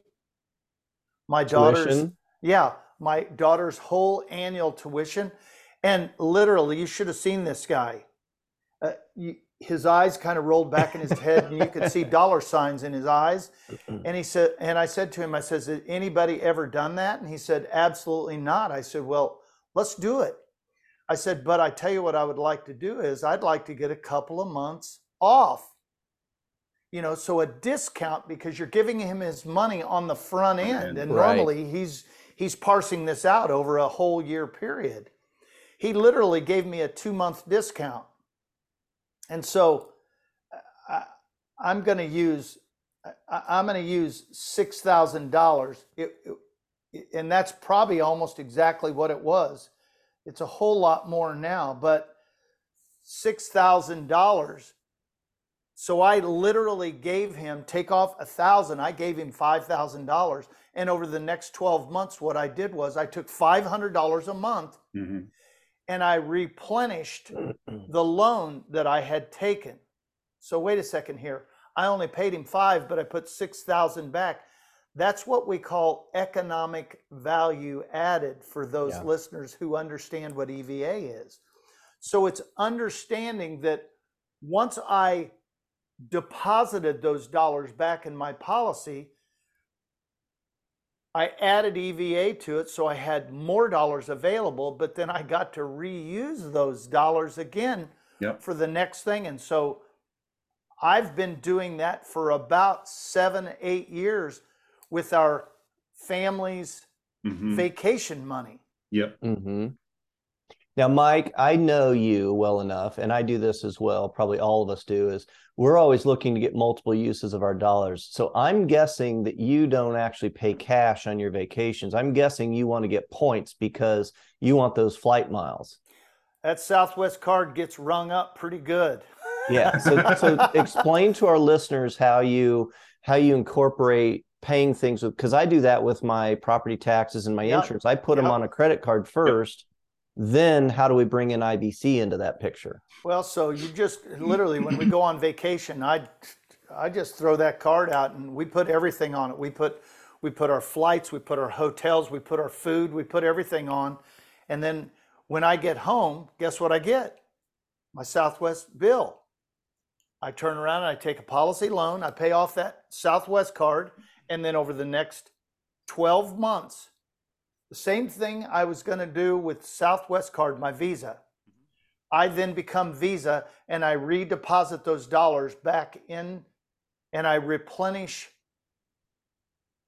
my 1.27 1.43
daughter's? 1.43 1.85
Tuition? 1.85 2.17
Yeah, 2.41 2.73
my 2.99 3.23
daughter's 3.23 3.77
whole 3.77 4.23
annual 4.29 4.71
tuition. 4.71 5.31
And 5.83 6.09
literally, 6.17 6.79
you 6.79 6.87
should 6.87 7.07
have 7.07 7.15
seen 7.15 7.43
this 7.43 7.65
guy. 7.65 8.05
Uh, 8.81 8.93
you, 9.15 9.35
his 9.59 9.85
eyes 9.85 10.17
kind 10.17 10.37
of 10.37 10.45
rolled 10.45 10.69
back 10.69 10.95
in 10.95 11.01
his 11.01 11.17
head, 11.19 11.45
and 11.45 11.57
you 11.57 11.67
could 11.67 11.91
see 11.91 12.03
dollar 12.19 12.41
signs 12.41 12.83
in 12.83 12.93
his 12.93 13.05
eyes. 13.05 13.51
And 13.87 14.15
he 14.15 14.23
said, 14.23 14.51
and 14.59 14.77
I 14.77 14.85
said 14.85 15.11
to 15.13 15.21
him, 15.21 15.33
I 15.33 15.39
says, 15.39 15.65
"Has 15.67 15.81
anybody 15.87 16.41
ever 16.41 16.67
done 16.67 16.95
that?" 16.95 17.19
And 17.21 17.29
he 17.29 17.37
said, 17.37 17.67
"Absolutely 17.71 18.37
not." 18.37 18.71
I 18.71 18.81
said, 18.81 19.03
"Well, 19.03 19.39
let's 19.73 19.95
do 19.95 20.21
it." 20.21 20.35
I 21.09 21.15
said, 21.15 21.43
"But 21.43 21.59
I 21.59 21.69
tell 21.69 21.91
you 21.91 22.03
what, 22.03 22.15
I 22.15 22.23
would 22.23 22.37
like 22.37 22.65
to 22.65 22.73
do 22.73 22.99
is 22.99 23.23
I'd 23.23 23.43
like 23.43 23.65
to 23.65 23.73
get 23.73 23.91
a 23.91 23.95
couple 23.95 24.41
of 24.41 24.47
months 24.47 24.99
off." 25.19 25.74
You 26.95 27.01
know, 27.01 27.13
so 27.13 27.41
a 27.41 27.45
discount 27.45 28.25
because 28.25 28.57
you're 28.57 28.69
giving 28.69 29.01
him 29.01 29.19
his 29.19 29.45
money 29.45 29.83
on 29.83 30.07
the 30.07 30.15
front 30.15 30.61
end, 30.61 30.97
and 30.97 31.13
right. 31.13 31.35
normally 31.35 31.69
he's 31.69 32.05
he's 32.37 32.55
parsing 32.55 33.03
this 33.03 33.25
out 33.25 33.51
over 33.51 33.75
a 33.75 33.89
whole 33.89 34.21
year 34.21 34.47
period. 34.47 35.09
He 35.77 35.91
literally 35.91 36.39
gave 36.39 36.65
me 36.65 36.79
a 36.79 36.87
two 36.87 37.11
month 37.11 37.49
discount. 37.49 38.05
And 39.29 39.43
so 39.43 39.89
uh, 40.89 41.01
I, 41.59 41.69
am 41.69 41.81
going 41.81 41.97
to 41.97 42.05
use 42.05 42.59
I'm 43.27 43.65
going 43.65 43.83
to 43.83 43.91
use 43.91 44.27
six 44.31 44.79
thousand 44.79 45.31
dollars, 45.31 45.83
and 47.13 47.29
that's 47.29 47.51
probably 47.51 47.99
almost 47.99 48.39
exactly 48.39 48.93
what 48.93 49.11
it 49.11 49.19
was. 49.19 49.69
It's 50.25 50.39
a 50.39 50.45
whole 50.45 50.79
lot 50.79 51.09
more 51.09 51.35
now, 51.35 51.77
but 51.77 52.15
six 53.03 53.49
thousand 53.49 54.07
dollars. 54.07 54.74
So 55.75 56.01
I 56.01 56.19
literally 56.19 56.91
gave 56.91 57.35
him 57.35 57.63
take 57.67 57.91
off 57.91 58.15
a 58.19 58.25
thousand. 58.25 58.79
I 58.79 58.91
gave 58.91 59.17
him 59.17 59.31
five 59.31 59.65
thousand 59.65 60.05
dollars, 60.05 60.47
and 60.75 60.89
over 60.89 61.07
the 61.07 61.19
next 61.19 61.53
12 61.53 61.89
months, 61.89 62.19
what 62.19 62.35
I 62.35 62.47
did 62.47 62.73
was 62.73 62.97
I 62.97 63.05
took 63.05 63.27
$500 63.29 64.27
a 64.27 64.33
month 64.33 64.77
mm-hmm. 64.95 65.19
and 65.87 66.03
I 66.03 66.15
replenished 66.15 67.31
the 67.89 68.03
loan 68.03 68.65
that 68.69 68.85
I 68.85 68.99
had 68.99 69.31
taken. 69.31 69.77
So 70.39 70.59
wait 70.59 70.77
a 70.77 70.83
second 70.83 71.19
here. 71.19 71.45
I 71.77 71.87
only 71.87 72.07
paid 72.07 72.33
him 72.33 72.43
five, 72.43 72.89
but 72.89 72.99
I 72.99 73.03
put 73.03 73.29
6,000 73.29 74.11
back. 74.11 74.41
That's 74.95 75.25
what 75.25 75.47
we 75.47 75.57
call 75.57 76.09
economic 76.13 76.99
value 77.11 77.83
added 77.91 78.43
for 78.43 78.65
those 78.65 78.93
yeah. 78.93 79.03
listeners 79.03 79.53
who 79.53 79.75
understand 79.75 80.35
what 80.35 80.49
EVA 80.49 81.21
is. 81.23 81.39
So 81.99 82.27
it's 82.27 82.41
understanding 82.57 83.61
that 83.61 83.89
once 84.41 84.77
I 84.87 85.31
deposited 86.09 87.01
those 87.01 87.27
dollars 87.27 87.71
back 87.71 88.05
in 88.05 88.15
my 88.15 88.33
policy, 88.33 89.09
I 91.13 91.31
added 91.39 91.77
EVA 91.77 92.33
to 92.41 92.59
it 92.59 92.69
so 92.69 92.87
I 92.87 92.95
had 92.95 93.31
more 93.31 93.69
dollars 93.69 94.09
available, 94.09 94.71
but 94.71 94.95
then 94.95 95.09
I 95.09 95.21
got 95.23 95.53
to 95.53 95.61
reuse 95.61 96.51
those 96.51 96.87
dollars 96.87 97.37
again 97.37 97.87
yep. 98.19 98.41
for 98.41 98.53
the 98.53 98.67
next 98.67 99.03
thing. 99.03 99.25
And 99.27 99.39
so 99.39 99.81
I've 100.81 101.15
been 101.15 101.35
doing 101.35 101.77
that 101.77 102.05
for 102.05 102.31
about 102.31 102.89
seven, 102.89 103.49
eight 103.61 103.89
years 103.89 104.41
with 104.89 105.13
our 105.13 105.49
family's 105.93 106.85
Mhm. 107.25 107.55
vacation 107.55 108.25
money. 108.25 108.59
Yep. 108.91 109.17
hmm 109.21 109.67
Now, 110.77 110.89
Mike, 110.89 111.33
I 111.37 111.55
know 111.55 111.91
you 111.93 112.33
well 112.33 112.59
enough, 112.59 112.97
and 112.97 113.11
I 113.11 113.21
do 113.21 113.37
this 113.37 113.63
as 113.63 113.79
well. 113.79 114.09
Probably 114.09 114.39
all 114.39 114.61
of 114.61 114.69
us 114.69 114.83
do. 114.83 115.09
Is 115.09 115.25
we're 115.55 115.77
always 115.77 116.05
looking 116.05 116.35
to 116.35 116.41
get 116.41 116.53
multiple 116.53 116.93
uses 116.93 117.33
of 117.33 117.43
our 117.43 117.53
dollars. 117.53 118.09
So 118.11 118.31
I'm 118.35 118.67
guessing 118.67 119.23
that 119.23 119.39
you 119.39 119.67
don't 119.67 119.95
actually 119.95 120.31
pay 120.31 120.53
cash 120.53 121.07
on 121.07 121.17
your 121.17 121.31
vacations. 121.31 121.93
I'm 121.93 122.11
guessing 122.11 122.53
you 122.53 122.67
want 122.67 122.83
to 122.83 122.89
get 122.89 123.09
points 123.09 123.55
because 123.57 124.11
you 124.41 124.57
want 124.57 124.75
those 124.75 124.97
flight 124.97 125.31
miles. 125.31 125.77
That 126.43 126.59
Southwest 126.59 127.21
card 127.21 127.55
gets 127.55 127.79
rung 127.79 128.11
up 128.11 128.37
pretty 128.37 128.59
good. 128.59 129.01
Yeah. 129.49 129.77
So, 129.77 130.13
so 130.15 130.49
explain 130.53 131.13
to 131.13 131.27
our 131.27 131.39
listeners 131.39 131.95
how 131.95 132.19
you 132.19 132.71
how 133.01 133.15
you 133.15 133.35
incorporate 133.35 134.25
paying 134.41 134.73
things 134.73 135.03
with 135.03 135.15
because 135.15 135.33
I 135.33 135.45
do 135.45 135.61
that 135.61 135.81
with 135.81 136.03
my 136.03 136.35
property 136.35 136.75
taxes 136.75 137.27
and 137.27 137.35
my 137.35 137.43
Yep. 137.43 137.61
insurance. 137.61 137.85
I 137.85 137.95
put 137.95 138.17
them 138.17 138.25
on 138.25 138.43
a 138.43 138.47
credit 138.47 138.81
card 138.81 139.07
first. 139.07 139.65
Then 140.17 140.69
how 140.69 140.87
do 140.87 140.95
we 140.95 141.03
bring 141.03 141.31
in 141.31 141.41
IBC 141.41 141.97
into 141.97 142.17
that 142.17 142.39
picture? 142.39 142.81
Well, 143.03 143.23
so 143.23 143.49
you 143.49 143.67
just 143.69 144.05
literally 144.19 144.59
when 144.59 144.77
we 144.77 144.85
go 144.85 145.01
on 145.01 145.19
vacation, 145.19 145.83
I 145.83 146.07
I 146.73 146.89
just 146.89 147.15
throw 147.15 147.35
that 147.35 147.59
card 147.59 147.91
out 147.91 148.15
and 148.15 148.33
we 148.33 148.45
put 148.45 148.67
everything 148.67 149.13
on 149.13 149.31
it. 149.31 149.37
We 149.37 149.49
put 149.49 149.81
we 150.21 150.29
put 150.29 150.49
our 150.49 150.61
flights, 150.61 151.11
we 151.11 151.19
put 151.19 151.37
our 151.37 151.49
hotels, 151.49 152.09
we 152.09 152.19
put 152.19 152.39
our 152.39 152.49
food, 152.49 152.93
we 152.93 153.03
put 153.03 153.23
everything 153.23 153.69
on. 153.69 153.97
And 154.49 154.63
then 154.63 154.89
when 155.27 155.43
I 155.43 155.55
get 155.55 155.77
home, 155.77 156.29
guess 156.39 156.59
what 156.59 156.71
I 156.71 156.79
get? 156.79 157.19
My 157.93 158.03
Southwest 158.03 158.77
bill. 158.77 159.19
I 160.21 160.31
turn 160.31 160.57
around 160.57 160.83
and 160.83 160.91
I 160.91 160.95
take 160.95 161.19
a 161.19 161.23
policy 161.23 161.69
loan, 161.69 162.01
I 162.01 162.09
pay 162.09 162.31
off 162.31 162.55
that 162.55 162.85
Southwest 162.89 163.53
card, 163.53 163.91
and 164.29 164.43
then 164.43 164.55
over 164.55 164.73
the 164.73 164.85
next 164.85 165.31
12 165.87 166.39
months, 166.39 166.89
the 167.69 167.75
same 167.75 168.07
thing 168.07 168.45
I 168.49 168.63
was 168.63 168.83
going 168.83 168.99
to 168.99 169.05
do 169.05 169.37
with 169.37 169.65
Southwest 169.65 170.33
card, 170.33 170.59
my 170.59 170.71
Visa. 170.71 171.17
Mm-hmm. 171.49 172.15
I 172.15 172.27
then 172.27 172.53
become 172.53 172.93
Visa 172.93 173.45
and 173.67 173.83
I 173.83 173.95
redeposit 173.95 174.83
those 174.83 175.07
dollars 175.07 175.55
back 175.55 175.99
in 176.07 176.45
and 177.13 177.25
I 177.25 177.35
replenish 177.35 178.29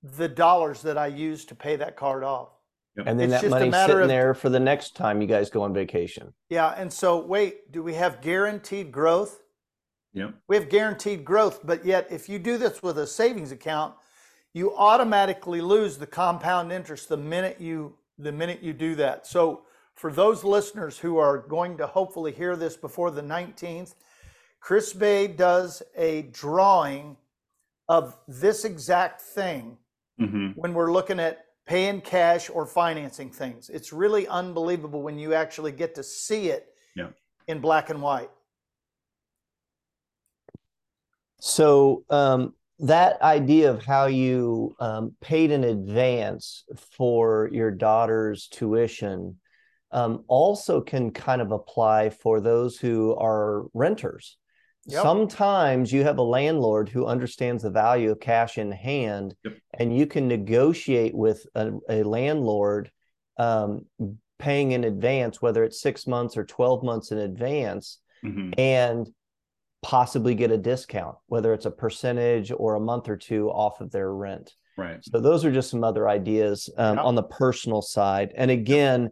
the 0.02 0.28
dollars 0.28 0.82
that 0.84 0.98
I 0.98 1.08
use 1.08 1.46
to 1.46 1.56
pay 1.56 1.76
that 1.76 1.96
card 1.96 2.24
off. 2.24 2.50
And 3.06 3.20
then 3.20 3.32
It's 3.32 3.42
that 3.42 3.42
just 3.42 3.46
a 3.46 3.50
money's 3.60 3.72
matter 3.72 3.94
sitting 3.94 4.02
of- 4.04 4.08
there 4.08 4.34
for 4.34 4.50
the 4.50 4.60
next 4.60 4.96
time 4.96 5.22
you 5.22 5.28
guys 5.28 5.50
go 5.52 5.62
on 5.62 5.74
vacation. 5.74 6.34
Yeah. 6.50 6.74
And 6.76 6.92
so, 6.92 7.24
wait, 7.24 7.72
do 7.72 7.84
we 7.84 7.94
have 7.94 8.22
guaranteed 8.22 8.92
growth? 8.92 9.44
Yep. 10.14 10.34
We 10.48 10.56
have 10.56 10.68
guaranteed 10.70 11.24
growth, 11.24 11.60
but 11.64 11.86
yet 11.86 12.08
if 12.10 12.28
you 12.28 12.40
do 12.40 12.58
this 12.58 12.82
with 12.82 12.98
a 12.98 13.06
savings 13.06 13.52
account, 13.52 13.94
you 14.58 14.76
automatically 14.76 15.62
lose 15.62 15.98
the 16.00 16.08
compound 16.08 16.72
interest 16.72 17.10
the 17.10 17.18
minute 17.18 17.62
you 17.62 17.94
the 18.18 18.32
minute 18.32 18.64
you 18.64 18.74
do 18.74 18.96
that. 18.96 19.28
So 19.28 19.62
for 19.94 20.12
those 20.12 20.44
listeners 20.44 20.98
who 20.98 21.18
are 21.20 21.38
going 21.38 21.78
to 21.78 21.86
hopefully 21.86 22.32
hear 22.32 22.56
this 22.56 22.76
before 22.76 23.12
the 23.12 23.22
19th, 23.22 23.94
Chris 24.60 24.92
Bay 24.94 25.28
does 25.28 25.84
a 25.96 26.24
drawing 26.32 27.16
of 27.88 28.18
this 28.28 28.66
exact 28.66 29.22
thing 29.22 29.78
hmm 30.20 30.48
when 30.56 30.74
we're 30.74 30.92
looking 30.92 31.20
at 31.20 31.46
paying 31.68 32.02
cash 32.02 32.50
or 32.50 32.66
financing 32.66 33.30
things. 33.30 33.70
It's 33.70 33.94
really 33.94 34.28
unbelievable 34.28 35.04
when 35.04 35.20
you 35.20 35.36
actually 35.36 35.72
get 35.72 35.94
to 35.96 36.04
see 36.04 36.50
it 36.50 36.70
Yeah. 36.96 37.10
in 37.48 37.60
black 37.60 37.92
and 37.92 38.02
white. 38.02 38.32
So 41.40 42.04
um, 42.10 42.56
that 42.80 43.22
idea 43.22 43.72
of 43.72 43.84
how 43.84 44.06
you 44.06 44.76
um, 44.80 45.16
paid 45.22 45.52
in 45.52 45.64
advance 45.64 46.64
for 46.98 47.50
your 47.52 47.72
daughter's 47.72 48.48
tuition 48.48 49.38
um, 49.92 50.24
also 50.28 50.82
can 50.82 51.12
kind 51.12 51.42
of 51.42 51.52
apply 51.52 52.10
for 52.10 52.40
those 52.40 52.78
who 52.78 53.16
are 53.16 53.66
renters. 53.74 54.38
Yep. 54.86 55.02
Sometimes 55.02 55.92
you 55.92 56.04
have 56.04 56.18
a 56.18 56.24
landlord 56.24 56.88
who 56.88 57.06
understands 57.06 57.64
the 57.64 57.72
value 57.72 58.12
of 58.12 58.20
cash 58.20 58.58
in 58.58 58.72
hand, 58.72 59.36
Yep. 59.44 59.54
and 59.74 59.98
you 59.98 60.06
can 60.06 60.28
negotiate 60.28 61.16
with 61.16 61.46
a, 61.56 61.72
a 61.90 62.04
landlord 62.04 62.92
um, 63.38 63.86
paying 64.40 64.72
in 64.72 64.84
advance, 64.84 65.42
whether 65.42 65.64
it's 65.64 65.82
six 65.82 66.08
months 66.08 66.38
or 66.38 66.46
12 66.46 66.84
months 66.84 67.12
in 67.12 67.18
advance 67.18 68.00
hmm 68.24 68.52
and 68.58 69.08
possibly 69.88 70.36
get 70.36 70.52
a 70.52 70.58
discount, 70.58 71.16
whether 71.28 71.54
it's 71.54 71.66
a 71.66 71.72
percentage 71.72 72.52
or 72.52 72.76
a 72.76 72.80
month 72.80 73.08
or 73.08 73.16
two 73.16 73.48
off 73.50 73.80
of 73.80 73.90
their 73.90 74.14
rent. 74.14 74.54
Right. 74.76 75.00
So 75.02 75.22
those 75.22 75.46
are 75.46 75.52
just 75.52 75.70
some 75.70 75.82
other 75.82 76.10
ideas 76.10 76.70
um, 76.78 76.98
Yeah. 76.98 77.04
on 77.04 77.16
the 77.16 77.24
personal 77.24 77.82
side. 77.82 78.34
And 78.36 78.52
again, 78.52 79.10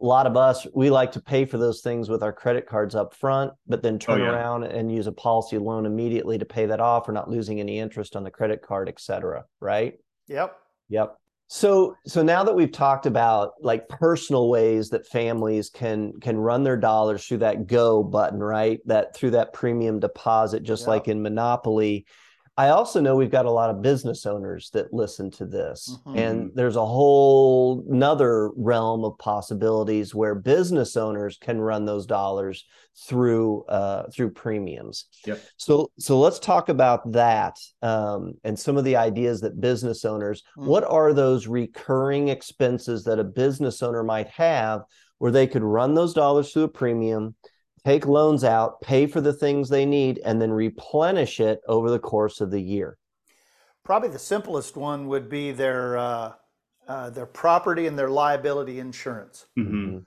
a 0.00 0.04
lot 0.06 0.26
of 0.26 0.34
us 0.34 0.66
we 0.74 0.88
like 0.88 1.12
to 1.12 1.20
pay 1.20 1.44
for 1.44 1.58
those 1.58 1.82
things 1.82 2.08
with 2.08 2.22
our 2.22 2.32
credit 2.32 2.66
cards 2.66 2.94
up 2.94 3.14
front, 3.14 3.52
but 3.66 3.82
then 3.82 3.98
turn 3.98 4.20
yeah. 4.20 4.30
around 4.30 4.64
and 4.64 4.90
use 4.90 5.06
a 5.06 5.12
policy 5.12 5.58
loan 5.58 5.84
immediately 5.84 6.38
to 6.38 6.46
pay 6.46 6.64
that 6.64 6.80
off. 6.80 7.06
We're 7.06 7.12
not 7.12 7.28
losing 7.28 7.60
any 7.60 7.78
interest 7.78 8.16
on 8.16 8.24
the 8.24 8.30
credit 8.30 8.62
card, 8.62 8.88
et 8.88 8.98
cetera. 9.00 9.44
Right? 9.60 9.98
Yep. 10.28 10.56
Yep. 10.88 11.18
So 11.46 11.94
so 12.06 12.22
now 12.22 12.42
that 12.44 12.54
we've 12.54 12.72
talked 12.72 13.06
about 13.06 13.52
like 13.60 13.88
personal 13.88 14.48
ways 14.48 14.88
that 14.90 15.06
families 15.06 15.70
can 15.70 16.18
can 16.20 16.38
run 16.38 16.62
their 16.62 16.76
dollars 16.76 17.26
through 17.26 17.38
that 17.38 17.66
go 17.66 18.02
button, 18.02 18.40
right? 18.40 18.80
That 18.86 19.14
through 19.14 19.32
that 19.32 19.52
premium 19.52 20.00
deposit 20.00 20.62
just 20.62 20.84
Yeah. 20.84 20.90
like 20.90 21.08
in 21.08 21.22
Monopoly. 21.22 22.06
I 22.56 22.68
also 22.68 23.00
know 23.00 23.16
we've 23.16 23.30
got 23.30 23.46
a 23.46 23.50
lot 23.50 23.70
of 23.70 23.82
business 23.82 24.26
owners 24.26 24.70
that 24.70 24.92
listen 24.92 25.30
to 25.32 25.44
this. 25.44 25.98
Mhm. 26.06 26.18
And 26.18 26.50
there's 26.54 26.76
a 26.76 26.86
whole 26.86 27.84
another 27.90 28.50
realm 28.56 29.04
of 29.04 29.18
possibilities 29.18 30.14
where 30.14 30.36
business 30.36 30.96
owners 30.96 31.36
can 31.36 31.60
run 31.60 31.84
those 31.84 32.06
dollars 32.06 32.64
through 33.08 33.64
uh 33.64 34.08
through 34.10 34.30
premiums. 34.30 35.06
Yep. 35.26 35.40
So 35.56 35.90
so 35.98 36.20
let's 36.20 36.38
talk 36.38 36.68
about 36.68 37.10
that 37.12 37.58
um, 37.82 38.34
and 38.44 38.56
some 38.56 38.76
of 38.76 38.84
the 38.84 38.96
ideas 38.96 39.40
that 39.40 39.60
business 39.60 40.04
owners. 40.04 40.44
Mm. 40.56 40.66
What 40.66 40.84
are 40.84 41.12
those 41.12 41.48
recurring 41.48 42.28
expenses 42.28 43.02
that 43.04 43.18
a 43.18 43.24
business 43.24 43.82
owner 43.82 44.04
might 44.04 44.28
have 44.28 44.84
where 45.18 45.32
they 45.32 45.46
could 45.46 45.62
run 45.62 45.94
those 45.94 46.14
dollars 46.14 46.52
through 46.52 46.64
a 46.64 46.68
premium, 46.68 47.34
take 47.84 48.06
loans 48.06 48.44
out, 48.44 48.80
pay 48.80 49.06
for 49.06 49.20
the 49.20 49.32
things 49.32 49.68
they 49.68 49.86
need, 49.86 50.20
and 50.24 50.40
then 50.40 50.50
replenish 50.50 51.40
it 51.40 51.60
over 51.68 51.90
the 51.90 51.98
course 51.98 52.40
of 52.40 52.50
the 52.50 52.60
year? 52.60 52.98
Probably 53.84 54.08
the 54.08 54.18
simplest 54.18 54.76
one 54.76 55.08
would 55.08 55.28
be 55.28 55.52
their 55.52 55.98
uh, 55.98 56.32
uh, 56.88 57.10
their 57.10 57.26
property 57.26 57.86
and 57.86 57.98
their 57.98 58.10
liability 58.10 58.78
insurance. 58.78 59.46
hmm 59.54 59.98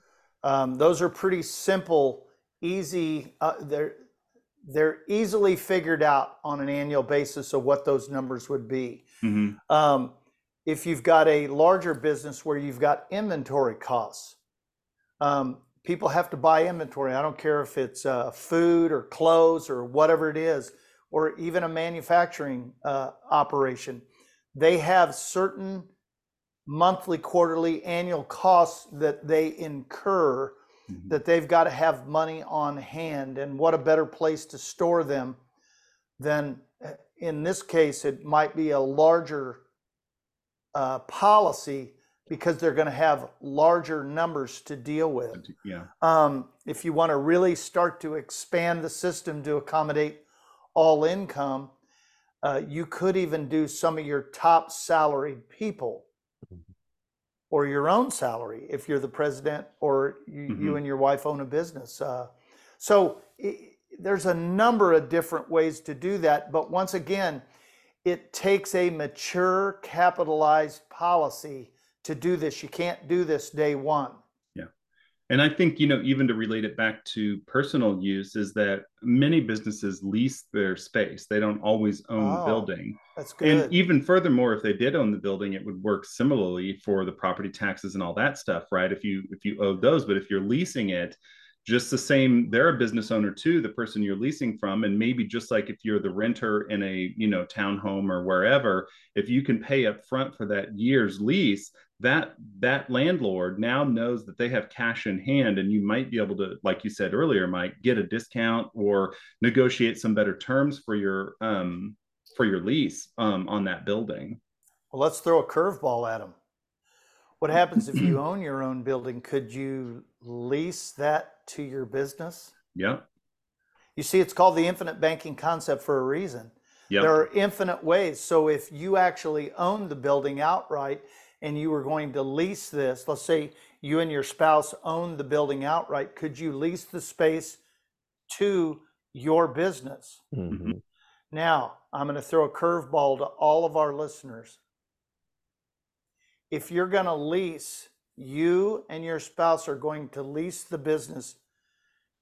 Um, 0.42 0.76
those 0.76 1.02
are 1.02 1.08
pretty 1.08 1.42
simple, 1.42 2.26
easy. 2.60 3.34
Uh, 3.40 3.54
they're 3.60 3.94
they're 4.66 4.98
easily 5.08 5.56
figured 5.56 6.02
out 6.02 6.38
on 6.44 6.60
an 6.60 6.68
annual 6.68 7.02
basis 7.02 7.52
of 7.52 7.64
what 7.64 7.84
those 7.84 8.08
numbers 8.08 8.48
would 8.48 8.68
be. 8.68 9.04
hmm 9.20 9.50
Um, 9.70 10.14
if 10.66 10.84
you've 10.84 11.02
got 11.02 11.28
a 11.28 11.46
larger 11.46 11.94
business 11.94 12.44
where 12.44 12.58
you've 12.58 12.80
got 12.80 13.06
inventory 13.10 13.76
costs, 13.76 14.36
um, 15.20 15.62
people 15.88 16.10
have 16.10 16.28
to 16.28 16.36
buy 16.36 16.66
inventory. 16.66 17.14
I 17.14 17.22
don't 17.22 17.38
care 17.38 17.62
if 17.62 17.78
it's 17.78 18.04
uh, 18.04 18.30
food 18.30 18.92
or 18.92 19.04
clothes 19.04 19.70
or 19.70 19.86
whatever 19.86 20.28
it 20.28 20.36
is, 20.36 20.72
or 21.10 21.34
even 21.38 21.62
a 21.62 21.68
manufacturing 21.68 22.74
uh, 22.84 23.12
operation. 23.30 24.02
They 24.54 24.76
have 24.76 25.14
certain 25.14 25.84
monthly, 26.66 27.16
quarterly, 27.16 27.82
annual 27.84 28.22
costs 28.24 28.86
that 28.92 29.26
they 29.26 29.56
incur 29.56 30.52
Mhm. 30.90 31.08
that 31.10 31.24
they've 31.24 31.48
got 31.48 31.64
to 31.64 31.70
have 31.70 32.06
money 32.06 32.42
on 32.42 32.76
hand. 32.76 33.38
And 33.38 33.58
what 33.58 33.74
a 33.74 33.78
better 33.78 34.06
place 34.06 34.46
to 34.46 34.58
store 34.58 35.04
them 35.04 35.36
than, 36.18 36.62
uh, 36.84 36.92
in 37.16 37.42
this 37.42 37.62
case, 37.62 38.04
it 38.04 38.24
might 38.24 38.54
be 38.56 38.70
a 38.70 38.80
larger 38.80 39.60
uh, 40.74 40.98
policy 41.00 41.94
because 42.28 42.58
they're 42.58 42.74
going 42.74 42.86
to 42.86 42.92
have 42.92 43.30
larger 43.40 44.04
numbers 44.04 44.60
to 44.62 44.76
deal 44.76 45.10
with. 45.12 45.46
Yeah. 45.64 45.84
Um, 46.02 46.48
if 46.66 46.84
you 46.84 46.92
want 46.92 47.10
to 47.10 47.16
really 47.16 47.54
start 47.54 48.00
to 48.02 48.14
expand 48.14 48.82
the 48.84 48.90
system 48.90 49.42
to 49.44 49.56
accommodate 49.56 50.20
all 50.74 51.04
income, 51.04 51.70
uh, 52.42 52.62
you 52.68 52.86
could 52.86 53.16
even 53.16 53.48
do 53.48 53.66
some 53.66 53.98
of 53.98 54.06
your 54.06 54.22
top 54.22 54.70
salaried 54.70 55.48
people 55.48 56.04
or 57.50 57.66
your 57.66 57.88
own 57.88 58.10
salary 58.10 58.66
if 58.68 58.88
you're 58.88 58.98
the 58.98 59.08
president 59.08 59.66
or 59.80 60.18
you, 60.26 60.42
you 60.42 60.72
Mhm. 60.72 60.76
and 60.78 60.86
your 60.86 60.98
wife 60.98 61.26
own 61.26 61.40
a 61.40 61.44
business. 61.44 62.00
Uh, 62.00 62.28
so 62.78 63.20
i 63.42 63.74
there's 64.00 64.26
a 64.26 64.34
number 64.34 64.92
of 64.92 65.08
different 65.08 65.50
ways 65.50 65.80
to 65.80 65.92
do 65.92 66.18
that. 66.18 66.52
But 66.52 66.70
once 66.70 66.94
again, 66.94 67.42
it 68.04 68.32
takes 68.32 68.72
a 68.76 68.90
mature, 68.90 69.80
capitalized 69.82 70.88
policy 70.88 71.72
to 72.04 72.14
do 72.14 72.36
this. 72.36 72.62
You 72.62 72.68
can't 72.68 73.08
do 73.08 73.24
this 73.24 73.50
day 73.50 73.74
one. 73.74 74.12
Yeah. 74.54 74.64
And 75.30 75.42
I 75.42 75.48
think, 75.48 75.78
you 75.78 75.86
know, 75.86 76.00
even 76.02 76.26
to 76.28 76.34
relate 76.34 76.64
it 76.64 76.76
back 76.76 77.04
to 77.06 77.38
personal 77.46 78.00
use, 78.02 78.34
is 78.36 78.54
that 78.54 78.82
many 79.02 79.40
businesses 79.40 80.00
lease 80.02 80.44
their 80.52 80.76
space. 80.76 81.26
They 81.28 81.40
don't 81.40 81.60
always 81.60 82.02
own 82.08 82.24
oh, 82.24 82.40
the 82.40 82.46
building. 82.46 82.98
That's 83.16 83.32
good. 83.32 83.48
And 83.48 83.72
even 83.72 84.02
furthermore, 84.02 84.54
if 84.54 84.62
they 84.62 84.72
did 84.72 84.96
own 84.96 85.10
the 85.10 85.18
building, 85.18 85.52
it 85.52 85.64
would 85.64 85.82
work 85.82 86.04
similarly 86.04 86.80
for 86.84 87.04
the 87.04 87.12
property 87.12 87.50
taxes 87.50 87.94
and 87.94 88.02
all 88.02 88.14
that 88.14 88.38
stuff, 88.38 88.64
right? 88.72 88.90
If 88.90 89.04
you 89.04 89.24
if 89.30 89.44
you 89.44 89.62
owe 89.62 89.76
those, 89.76 90.04
but 90.04 90.16
if 90.16 90.30
you're 90.30 90.40
leasing 90.40 90.90
it, 90.90 91.16
just 91.66 91.90
the 91.90 91.98
same, 91.98 92.48
they're 92.50 92.70
a 92.70 92.78
business 92.78 93.10
owner 93.10 93.30
too, 93.30 93.60
the 93.60 93.68
person 93.68 94.02
you're 94.02 94.16
leasing 94.16 94.56
from. 94.56 94.84
And 94.84 94.98
maybe 94.98 95.24
just 95.26 95.50
like 95.50 95.68
if 95.68 95.84
you're 95.84 96.00
the 96.00 96.08
renter 96.08 96.62
in 96.70 96.82
a, 96.82 97.12
you 97.14 97.26
know, 97.26 97.44
townhome 97.44 98.08
or 98.08 98.24
wherever, 98.24 98.88
if 99.14 99.28
you 99.28 99.42
can 99.42 99.62
pay 99.62 99.84
up 99.84 100.02
front 100.06 100.34
for 100.34 100.46
that 100.46 100.78
year's 100.78 101.20
lease, 101.20 101.70
that 102.00 102.34
that 102.60 102.88
landlord 102.90 103.58
now 103.58 103.82
knows 103.82 104.24
that 104.24 104.38
they 104.38 104.48
have 104.48 104.70
cash 104.70 105.06
in 105.06 105.18
hand 105.18 105.58
and 105.58 105.72
you 105.72 105.84
might 105.84 106.10
be 106.10 106.18
able 106.18 106.36
to 106.36 106.56
like 106.62 106.84
you 106.84 106.90
said 106.90 107.12
earlier 107.12 107.46
mike 107.48 107.74
get 107.82 107.98
a 107.98 108.02
discount 108.04 108.68
or 108.74 109.14
negotiate 109.42 109.98
some 109.98 110.14
better 110.14 110.36
terms 110.36 110.80
for 110.84 110.94
your 110.94 111.34
um 111.40 111.96
for 112.36 112.44
your 112.44 112.64
lease 112.64 113.08
um 113.18 113.48
on 113.48 113.64
that 113.64 113.84
building. 113.84 114.40
Well 114.92 115.02
let's 115.02 115.20
throw 115.20 115.40
a 115.40 115.46
curveball 115.46 116.12
at 116.12 116.18
them 116.18 116.34
what 117.40 117.50
happens 117.50 117.88
if 117.88 118.00
you 118.00 118.18
own 118.20 118.40
your 118.40 118.62
own 118.62 118.82
building? 118.82 119.20
Could 119.20 119.52
you 119.52 120.04
lease 120.20 120.92
that 120.92 121.46
to 121.48 121.62
your 121.62 121.84
business? 121.84 122.52
Yeah 122.74 122.98
you 123.98 124.04
see 124.04 124.20
it's 124.20 124.32
called 124.32 124.54
the 124.54 124.68
infinite 124.68 125.00
banking 125.00 125.34
concept 125.34 125.82
for 125.82 125.98
a 125.98 126.04
reason. 126.04 126.52
Yep. 126.90 127.02
there 127.02 127.14
are 127.14 127.30
infinite 127.34 127.84
ways. 127.84 128.18
So 128.20 128.48
if 128.48 128.72
you 128.72 128.96
actually 128.96 129.52
own 129.52 129.88
the 129.88 129.96
building 129.96 130.40
outright 130.40 131.02
and 131.40 131.58
you 131.58 131.70
were 131.70 131.82
going 131.82 132.12
to 132.12 132.22
lease 132.22 132.68
this, 132.68 133.06
let's 133.06 133.22
say 133.22 133.52
you 133.80 134.00
and 134.00 134.10
your 134.10 134.22
spouse 134.22 134.74
own 134.82 135.16
the 135.16 135.24
building 135.24 135.64
outright, 135.64 136.16
could 136.16 136.38
you 136.38 136.52
lease 136.52 136.84
the 136.84 137.00
space 137.00 137.58
to 138.38 138.80
your 139.12 139.48
business? 139.48 140.20
Mm-hmm. 140.34 140.72
Now, 141.30 141.74
I'm 141.92 142.06
going 142.06 142.16
to 142.16 142.22
throw 142.22 142.44
a 142.44 142.50
curveball 142.50 143.18
to 143.18 143.24
all 143.24 143.64
of 143.64 143.76
our 143.76 143.94
listeners. 143.94 144.58
If 146.50 146.70
you're 146.70 146.88
going 146.88 147.04
to 147.04 147.14
lease, 147.14 147.88
you 148.16 148.84
and 148.88 149.04
your 149.04 149.20
spouse 149.20 149.68
are 149.68 149.76
going 149.76 150.08
to 150.10 150.22
lease 150.22 150.64
the 150.64 150.78
business 150.78 151.36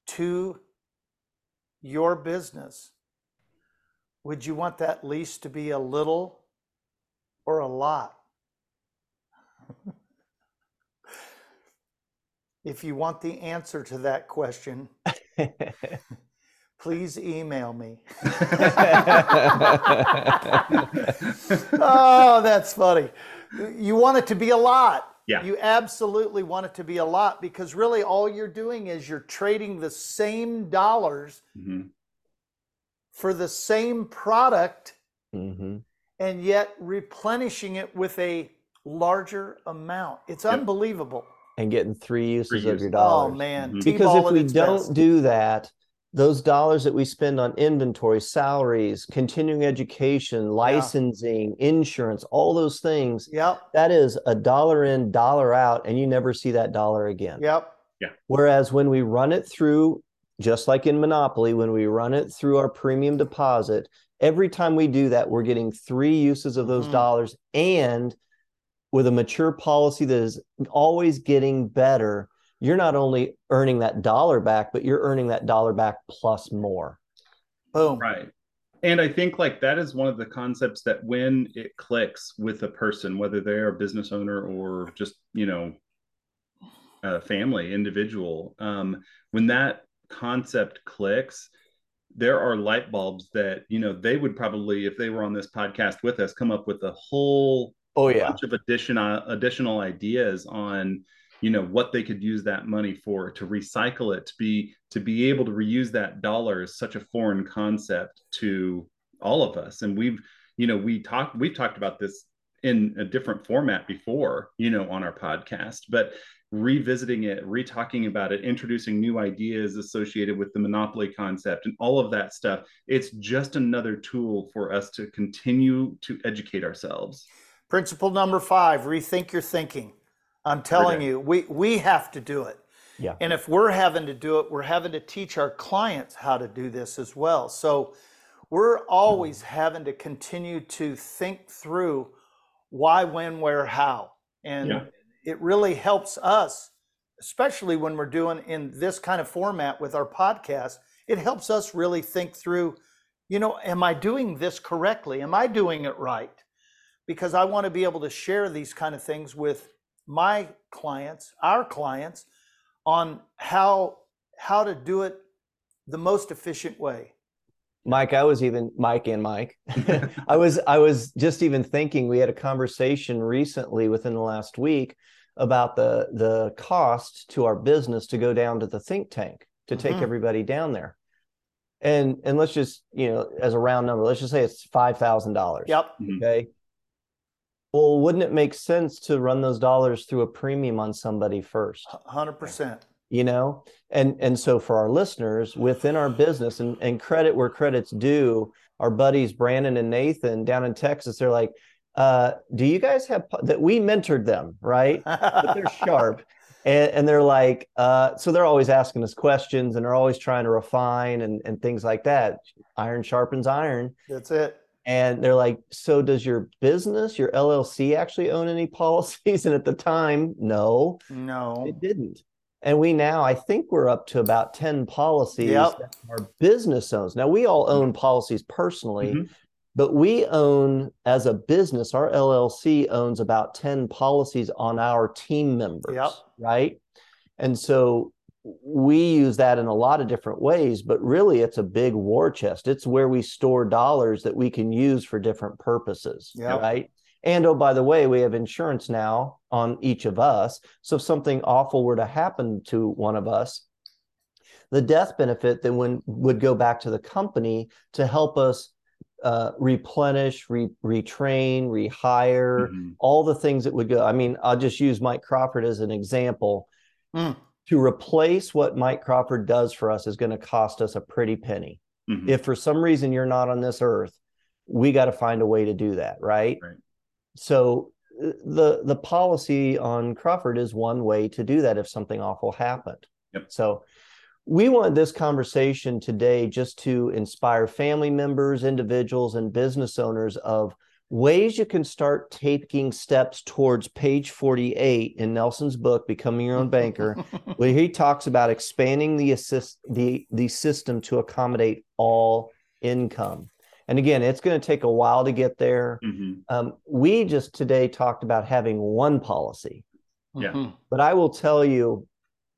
to 0.09 0.61
your 1.81 2.16
business. 2.16 2.90
Would 4.24 4.44
you 4.44 4.55
want 4.55 4.79
that 4.79 5.05
lease 5.05 5.38
to 5.38 5.48
be 5.48 5.70
a 5.70 5.79
little 5.79 6.40
or 7.46 7.61
a 7.61 7.66
lot? 7.66 8.16
If 12.64 12.83
you 12.83 12.94
want 12.94 13.20
the 13.20 13.40
answer 13.40 13.83
to 13.85 13.98
that 13.98 14.29
question, 14.29 14.88
please 16.81 17.18
email 17.18 17.72
me. 17.72 17.98
oh, 21.81 22.40
that's 22.42 22.72
funny. 22.74 23.11
You 23.76 23.96
want 23.96 24.18
it 24.18 24.26
to 24.29 24.35
be 24.35 24.50
a 24.50 24.57
lot. 24.57 25.16
Yeah. 25.26 25.44
You 25.44 25.57
absolutely 25.61 26.42
want 26.44 26.66
it 26.66 26.74
to 26.74 26.85
be 26.85 26.98
a 26.98 27.05
lot 27.05 27.42
because 27.42 27.74
really 27.74 28.02
all 28.02 28.29
you're 28.29 28.46
doing 28.46 28.87
is 28.87 29.09
you're 29.09 29.20
trading 29.20 29.81
the 29.81 29.90
same 29.90 30.70
dollars 30.70 31.42
mm-hmm. 31.59 31.88
for 33.12 33.35
the 33.35 33.48
same 33.48 34.05
product 34.05 34.94
mm-hmm. 35.35 35.79
and 36.20 36.42
yet 36.44 36.74
replenishing 36.79 37.74
it 37.74 37.94
with 37.96 38.16
a 38.20 38.50
larger 38.87 39.59
amount. 39.66 40.20
It's 40.29 40.44
yep. 40.44 40.55
unbelievable. 40.55 41.27
And 41.59 41.70
getting 41.70 41.94
three 41.94 42.31
uses, 42.33 42.51
three 42.51 42.59
uses. 42.59 42.72
of 42.72 42.81
your 42.81 42.90
dollars. 42.90 43.33
Oh 43.33 43.35
man! 43.35 43.70
Mm-hmm. 43.70 43.81
Because 43.81 44.25
if 44.25 44.33
we 44.33 44.42
don't 44.42 44.79
best. 44.79 44.94
do 44.94 45.22
that, 45.22 45.70
those 46.12 46.40
dollars 46.40 46.85
that 46.85 46.94
we 46.94 47.05
spend 47.05 47.40
on 47.40 47.53
inventory, 47.59 48.20
salaries, 48.20 49.07
continuing 49.11 49.64
education, 49.64 50.51
licensing, 50.51 51.55
yeah. 51.59 51.68
insurance, 51.68 52.25
all 52.25 52.55
those 52.55 52.81
things. 52.81 53.29
Yep. 53.33 53.61
That 53.75 53.90
is 53.90 54.18
a 54.27 54.35
dollar 54.35 54.85
in, 54.85 55.11
dollar 55.11 55.53
out, 55.53 55.87
and 55.87 55.99
you 55.99 56.07
never 56.07 56.33
see 56.33 56.53
that 56.53 56.72
dollar 56.72 57.09
again. 57.09 57.40
Yep. 57.42 57.70
Yeah. 58.01 58.09
Whereas 58.29 58.72
when 58.72 58.88
we 58.88 59.03
run 59.03 59.33
it 59.33 59.46
through, 59.46 60.03
just 60.40 60.68
like 60.68 60.87
in 60.87 61.01
Monopoly, 61.01 61.55
when 61.55 61.72
we 61.72 61.87
run 61.87 62.14
it 62.14 62.33
through 62.33 62.59
our 62.59 62.68
premium 62.68 63.16
deposit, 63.16 63.88
every 64.20 64.49
time 64.49 64.77
we 64.77 64.87
do 64.87 65.11
that, 65.11 65.29
we're 65.29 65.42
getting 65.42 65.72
three 65.72 66.16
uses 66.16 66.57
of 66.57 66.66
those 66.66 66.85
mm-hmm. 66.85 66.92
dollars 66.92 67.37
and 67.53 68.14
with 68.96 69.06
a 69.06 69.12
mature 69.12 69.52
policy 69.52 70.06
that 70.06 70.16
is 70.16 70.40
always 70.70 71.18
getting 71.18 71.68
better, 71.68 72.30
you're 72.61 72.78
not 72.78 72.96
only 72.96 73.37
earning 73.50 73.80
that 73.80 74.00
dollar 74.00 74.40
back, 74.40 74.72
but 74.72 74.87
you're 74.87 75.02
earning 75.02 75.26
that 75.26 75.44
dollar 75.44 75.74
back 75.74 75.96
plus 76.11 76.50
more. 76.50 76.98
Boom. 77.74 77.98
Right. 77.98 78.30
And 78.82 78.98
I 78.98 79.09
think 79.09 79.38
like 79.38 79.61
that 79.61 79.78
is 79.78 79.94
one 79.94 80.09
of 80.09 80.16
the 80.16 80.24
concepts 80.24 80.80
that 80.85 81.04
when 81.04 81.46
it 81.54 81.76
clicks 81.76 82.32
with 82.38 82.62
a 82.62 82.68
person, 82.68 83.18
whether 83.18 83.42
they 83.42 83.52
are 83.52 83.68
a 83.68 83.78
business 83.78 84.12
owner 84.12 84.46
or 84.46 84.90
just, 84.94 85.16
you 85.35 85.44
know, 85.44 85.74
a 87.02 87.20
family, 87.20 87.74
individual, 87.74 88.54
um, 88.61 89.02
when 89.32 89.46
that 89.48 89.82
concept 90.09 90.80
clicks, 90.87 91.50
there 92.16 92.40
are 92.40 92.56
light 92.56 92.90
bulbs 92.90 93.28
that, 93.35 93.64
you 93.68 93.78
know, 93.78 93.92
they 93.92 94.16
would 94.16 94.37
probably, 94.37 94.87
if 94.87 94.96
they 94.96 95.11
were 95.11 95.22
on 95.22 95.35
this 95.35 95.50
podcast 95.50 95.96
with 96.02 96.18
us, 96.18 96.32
come 96.32 96.50
up 96.50 96.66
with 96.66 96.82
a 96.82 96.92
whole 96.92 97.74
oh 97.96 98.09
yeah. 98.09 98.28
bunch 98.28 98.42
of 98.42 98.52
additional 98.52 99.16
uh, 99.16 99.22
additional 99.28 99.80
ideas 99.80 100.46
on 100.46 101.02
you 101.40 101.50
know 101.50 101.62
what 101.62 101.92
they 101.92 102.02
could 102.02 102.22
use 102.22 102.44
that 102.44 102.66
money 102.66 102.94
for 102.94 103.30
to 103.30 103.46
recycle 103.46 104.16
it 104.16 104.26
to 104.26 104.32
be 104.38 104.74
to 104.90 105.00
be 105.00 105.28
able 105.28 105.44
to 105.44 105.50
reuse 105.50 105.90
that 105.92 106.22
dollar 106.22 106.62
is 106.62 106.78
such 106.78 106.96
a 106.96 107.00
foreign 107.00 107.44
concept 107.44 108.22
to 108.30 108.88
all 109.20 109.42
of 109.42 109.56
us. 109.56 109.82
And 109.82 109.96
we've 109.96 110.20
you 110.56 110.66
know 110.66 110.76
we 110.76 111.00
talked 111.00 111.37
we've 111.37 111.54
talked 111.54 111.76
about 111.76 111.98
this 111.98 112.24
in 112.62 112.94
a 112.98 113.04
different 113.04 113.46
format 113.46 113.87
before 113.87 114.50
you 114.56 114.70
know 114.70 114.88
on 114.90 115.04
our 115.04 115.12
podcast 115.12 115.80
but 115.90 116.14
revisiting 116.52 117.24
it 117.24 117.44
re-talking 117.46 118.06
about 118.06 118.32
it 118.32 118.42
introducing 118.42 118.98
new 118.98 119.18
ideas 119.18 119.76
associated 119.76 120.38
with 120.38 120.52
the 120.54 120.59
monopoly 120.59 121.12
concept 121.12 121.66
and 121.66 121.74
all 121.78 121.98
of 121.98 122.11
that 122.11 122.32
stuff 122.32 122.61
it's 122.87 123.11
just 123.11 123.56
another 123.56 123.96
tool 123.96 124.48
for 124.54 124.72
us 124.72 124.90
to 124.90 125.06
continue 125.09 125.94
to 126.00 126.18
educate 126.24 126.64
ourselves 126.64 127.26
Principle 127.68 128.11
number 128.11 128.40
five, 128.40 128.83
rethink 128.83 129.33
your 129.33 129.42
thinking. 129.42 129.92
I'm 130.44 130.62
telling 130.62 131.02
you, 131.02 131.18
we, 131.18 131.42
we 131.48 131.79
have 131.79 132.12
to 132.12 132.20
do 132.20 132.44
it. 132.44 132.59
Yeah. 132.98 133.16
And 133.20 133.33
if 133.33 133.48
we're 133.48 133.70
having 133.70 134.07
to 134.07 134.14
do 134.14 134.38
it, 134.38 134.50
we're 134.50 134.62
having 134.62 134.92
to 134.92 135.00
teach 135.00 135.37
our 135.37 135.50
clients 135.50 136.14
how 136.14 136.38
to 136.38 136.46
do 136.46 136.70
this 136.70 136.98
as 136.98 137.16
well. 137.16 137.48
So 137.48 137.94
we're 138.50 138.87
always 138.87 139.38
mm-hmm. 139.38 139.55
having 139.55 139.85
to 139.85 139.92
continue 139.92 140.61
to 140.61 140.94
think 140.94 141.48
through 141.48 142.09
why, 142.70 143.05
when, 143.05 143.40
where, 143.40 143.66
how. 143.66 144.12
And 144.44 144.68
yeah. 144.68 144.85
it 145.24 145.40
really 145.40 145.74
helps 145.74 146.18
us, 146.18 146.70
especially 147.20 147.76
when 147.76 147.96
we're 147.96 148.07
doing 148.07 148.42
in 148.46 148.72
this 148.79 148.98
kind 149.00 149.20
of 149.20 149.29
format 149.29 149.81
with 149.81 149.94
our 149.94 150.07
podcast. 150.07 150.76
It 151.09 151.18
helps 151.18 151.50
us 151.50 151.74
really 151.74 152.02
think 152.02 152.37
through, 152.37 152.76
you 153.29 153.40
know, 153.40 153.59
am 153.64 153.83
I 153.83 153.94
doing 153.94 154.38
this 154.38 154.61
correctly? 154.61 155.22
Am 155.22 155.35
I 155.35 155.48
doing 155.48 155.85
it 155.85 155.98
right? 155.98 156.31
Because 157.06 157.34
I 157.34 157.44
want 157.44 157.64
to 157.64 157.70
be 157.70 157.84
able 157.84 158.00
to 158.00 158.10
share 158.10 158.48
these 158.48 158.74
kind 158.74 158.94
of 158.94 159.02
things 159.02 159.34
with 159.34 159.68
my 160.06 160.48
clients, 160.70 161.32
our 161.42 161.64
clients, 161.64 162.26
on 162.84 163.20
how 163.36 163.98
how 164.38 164.64
to 164.64 164.74
do 164.74 165.02
it 165.02 165.16
the 165.86 165.98
most 165.98 166.30
efficient 166.30 166.78
way. 166.78 167.12
Mike, 167.84 168.12
I 168.12 168.24
was 168.24 168.42
even 168.42 168.72
Mike 168.76 169.06
and 169.06 169.22
Mike. 169.22 169.56
I 170.28 170.36
was 170.36 170.58
I 170.66 170.78
was 170.78 171.12
just 171.12 171.42
even 171.42 171.62
thinking 171.64 172.08
we 172.08 172.18
had 172.18 172.28
a 172.28 172.34
conversation 172.34 173.20
recently 173.20 173.88
within 173.88 174.14
the 174.14 174.20
last 174.20 174.58
week 174.58 174.96
about 175.36 175.76
the 175.76 176.08
the 176.12 176.50
cost 176.56 177.30
to 177.30 177.44
our 177.44 177.56
business 177.56 178.08
to 178.08 178.18
go 178.18 178.32
down 178.32 178.60
to 178.60 178.66
the 178.66 178.80
think 178.80 179.10
tank 179.10 179.46
to 179.68 179.76
take 179.76 179.94
mm-hmm. 179.94 180.02
everybody 180.02 180.42
down 180.42 180.72
there. 180.72 180.96
And 181.80 182.16
and 182.24 182.38
let's 182.38 182.54
just, 182.54 182.82
you 182.92 183.08
know, 183.08 183.30
as 183.40 183.54
a 183.54 183.58
round 183.58 183.86
number, 183.86 184.02
let's 184.02 184.20
just 184.20 184.32
say 184.32 184.42
it's 184.42 184.64
five 184.64 184.98
thousand 184.98 185.34
dollars. 185.34 185.66
Yep. 185.68 185.90
Okay 186.16 186.48
well, 187.72 188.00
wouldn't 188.00 188.24
it 188.24 188.33
make 188.33 188.55
sense 188.55 189.00
to 189.00 189.20
run 189.20 189.40
those 189.40 189.59
dollars 189.59 190.07
through 190.07 190.22
a 190.22 190.26
premium 190.26 190.81
on 190.81 190.94
somebody 190.94 191.42
first? 191.42 191.87
Hundred 192.07 192.35
percent. 192.35 192.87
You 193.09 193.24
know, 193.24 193.64
and 193.90 194.16
and 194.18 194.38
so 194.38 194.59
for 194.59 194.76
our 194.76 194.90
listeners 194.90 195.57
within 195.57 195.94
our 195.94 196.11
business, 196.11 196.61
and 196.61 196.76
and 196.81 197.00
credit 197.00 197.35
where 197.35 197.50
credit's 197.50 197.90
due, 197.90 198.52
our 198.81 198.90
buddies 198.90 199.33
Brandon 199.33 199.76
and 199.76 199.90
Nathan 199.90 200.44
down 200.44 200.64
in 200.64 200.74
Texas, 200.74 201.18
they're 201.18 201.31
like, 201.31 201.52
uh, 201.94 202.33
"Do 202.55 202.64
you 202.64 202.79
guys 202.79 203.07
have 203.07 203.24
that?" 203.42 203.61
We 203.61 203.79
mentored 203.79 204.24
them, 204.24 204.57
right? 204.61 205.02
but 205.05 205.55
they're 205.55 205.70
sharp. 205.85 206.22
And, 206.64 206.90
and, 206.90 207.09
they're 207.09 207.22
like, 207.22 207.68
uh, 207.76 208.16
so 208.16 208.33
they're 208.33 208.44
always 208.44 208.68
asking 208.68 209.05
us 209.05 209.14
questions 209.14 209.76
and 209.76 209.85
they're 209.85 209.94
always 209.94 210.18
trying 210.18 210.42
to 210.42 210.50
refine 210.50 211.20
and, 211.20 211.40
and 211.44 211.62
things 211.62 211.85
like 211.85 212.02
that. 212.05 212.40
Iron 212.76 213.05
sharpens 213.05 213.46
iron. 213.46 213.94
That's 214.09 214.33
it. 214.33 214.57
And 214.87 215.22
they're 215.22 215.35
like, 215.35 215.59
so 215.72 216.01
does 216.01 216.25
your 216.25 216.49
business, 216.61 217.18
your 217.18 217.31
LLC 217.33 217.96
actually 217.96 218.31
own 218.31 218.46
any 218.49 218.66
policies? 218.83 219.44
And 219.44 219.55
at 219.55 219.64
the 219.64 219.72
time, 219.75 220.35
no, 220.38 220.99
no, 221.11 221.64
it 221.66 221.81
didn't. 221.81 222.22
And 222.62 222.79
we 222.79 222.92
now, 222.92 223.22
I 223.22 223.35
think 223.35 223.66
we're 223.70 223.88
up 223.88 224.07
to 224.09 224.20
about 224.20 224.55
10 224.55 224.87
policies 224.87 225.51
Yep. 225.51 225.79
that 225.79 225.96
our 226.09 226.29
business 226.40 226.92
owns. 226.92 227.14
Now, 227.14 227.29
we 227.29 227.46
all 227.46 227.68
own 227.68 227.92
policies 227.92 228.42
personally, 228.44 229.12
Mhm. 229.12 229.29
but 229.75 229.92
we 229.92 230.25
own, 230.27 230.90
as 231.05 231.27
a 231.27 231.35
business, 231.35 231.92
our 231.92 232.11
LLC 232.11 232.88
owns 232.88 233.20
about 233.20 233.55
10 233.55 233.88
policies 233.88 234.51
on 234.57 234.79
our 234.79 235.07
team 235.09 235.59
members, 235.59 235.94
Yep. 235.94 236.11
right? 236.38 236.81
And 237.38 237.57
so 237.59 238.12
we 238.64 239.14
use 239.14 239.37
that 239.38 239.59
in 239.59 239.66
a 239.66 239.74
lot 239.74 240.00
of 240.00 240.06
different 240.06 240.40
ways, 240.40 240.82
but 240.82 241.02
really 241.02 241.40
it's 241.40 241.59
a 241.59 241.62
big 241.62 241.94
war 241.94 242.30
chest. 242.30 242.68
It's 242.68 242.87
where 242.87 243.09
we 243.09 243.22
store 243.22 243.64
dollars 243.64 244.22
that 244.22 244.37
we 244.37 244.50
can 244.50 244.72
use 244.72 245.04
for 245.04 245.18
different 245.18 245.59
purposes, 245.59 246.32
Yep. 246.37 246.61
right? 246.61 246.90
And 247.24 247.44
oh, 247.44 247.54
by 247.54 247.72
the 247.72 247.82
way, 247.82 248.06
we 248.06 248.20
have 248.20 248.35
insurance 248.35 248.88
now 248.88 249.38
on 249.50 249.78
each 249.80 250.04
of 250.04 250.18
us. 250.20 250.61
So 250.82 250.96
if 250.96 251.02
something 251.02 251.42
awful 251.42 251.82
were 251.85 251.96
to 251.96 252.06
happen 252.06 252.62
to 252.66 252.88
one 252.90 253.16
of 253.16 253.26
us, 253.26 253.66
the 254.70 254.82
death 254.82 255.16
benefit 255.18 255.62
then 255.62 255.76
when, 255.76 256.02
would 256.06 256.38
go 256.40 256.54
back 256.54 256.80
to 256.80 256.90
the 256.90 256.98
company 256.98 257.68
to 257.94 258.06
help 258.06 258.37
us 258.37 258.72
uh, 259.24 259.52
replenish, 259.59 260.48
re- 260.50 260.68
retrain, 260.85 261.64
rehire, 261.68 262.68
Mhm. 262.70 262.94
all 263.00 263.24
the 263.24 263.35
things 263.35 263.64
that 263.64 263.72
would 263.74 263.88
go. 263.88 264.04
I 264.04 264.12
mean, 264.12 264.37
I'll 264.42 264.59
just 264.59 264.78
use 264.78 265.00
Mike 265.00 265.22
Crawford 265.22 265.64
as 265.64 265.80
an 265.80 265.90
example. 265.90 266.68
Mm. 267.14 267.35
To 267.68 267.81
replace 267.81 268.55
what 268.55 268.76
Mike 268.76 269.02
Crawford 269.02 269.46
does 269.46 269.72
for 269.72 269.90
us 269.90 270.07
is 270.07 270.16
going 270.16 270.31
to 270.31 270.38
cost 270.38 270.81
us 270.81 270.94
a 270.94 271.00
pretty 271.00 271.37
penny. 271.37 271.81
Mhm. 272.09 272.29
If 272.29 272.44
for 272.44 272.55
some 272.55 272.83
reason 272.83 273.12
you're 273.12 273.26
not 273.26 273.48
on 273.48 273.61
this 273.61 273.83
earth, 273.83 274.16
we 274.66 274.92
got 274.92 275.07
to 275.07 275.12
find 275.12 275.42
a 275.42 275.46
way 275.46 275.64
to 275.64 275.74
do 275.74 275.96
that, 275.96 276.18
right? 276.20 276.59
Right. 276.62 276.76
So 277.37 277.92
the 278.18 278.81
the 278.85 278.96
policy 278.96 279.79
on 279.79 280.14
Crawford 280.14 280.59
is 280.59 280.74
one 280.74 281.05
way 281.05 281.29
to 281.29 281.44
do 281.44 281.62
that 281.62 281.79
if 281.79 281.88
something 281.88 282.20
awful 282.20 282.52
happened. 282.52 283.07
Yep. 283.35 283.46
So 283.48 283.85
we 284.46 284.68
want 284.68 284.94
this 284.94 285.12
conversation 285.12 286.00
today 286.00 286.46
just 286.46 286.79
to 286.81 287.11
inspire 287.11 287.66
family 287.66 288.11
members, 288.11 288.62
individuals, 288.64 289.35
and 289.35 289.52
business 289.52 289.98
owners 289.98 290.37
of 290.37 290.74
ways 291.08 291.56
you 291.56 291.64
can 291.66 291.84
start 291.84 292.30
taking 292.30 292.90
steps 292.92 293.42
towards 293.42 293.88
page 293.88 294.30
48 294.30 295.14
in 295.18 295.32
Nelson's 295.34 295.76
book, 295.76 296.06
Becoming 296.06 296.46
Your 296.46 296.58
Own 296.58 296.68
Banker, 296.68 297.14
where 297.56 297.72
he 297.72 297.88
talks 297.88 298.26
about 298.26 298.50
expanding 298.50 299.16
the 299.16 299.32
assist 299.32 299.78
the 299.88 300.26
the 300.30 300.48
system 300.48 301.00
to 301.02 301.18
accommodate 301.18 301.84
all 301.96 302.50
income. 302.80 303.50
And 303.88 303.98
again, 304.00 304.22
it's 304.22 304.40
going 304.40 304.60
to 304.60 304.66
take 304.66 304.82
a 304.82 304.90
while 304.90 305.24
to 305.24 305.32
get 305.32 305.58
there. 305.58 306.00
Mhm. 306.04 306.42
Um, 306.48 306.72
we 306.88 307.24
just 307.24 307.54
today 307.54 307.86
talked 307.86 308.24
about 308.24 308.44
having 308.44 308.78
one 308.80 309.20
policy, 309.20 309.84
Yeah. 310.34 310.52
Mhm. 310.52 310.72
but 310.90 311.00
I 311.00 311.14
will 311.14 311.28
tell 311.30 311.64
you, 311.64 312.06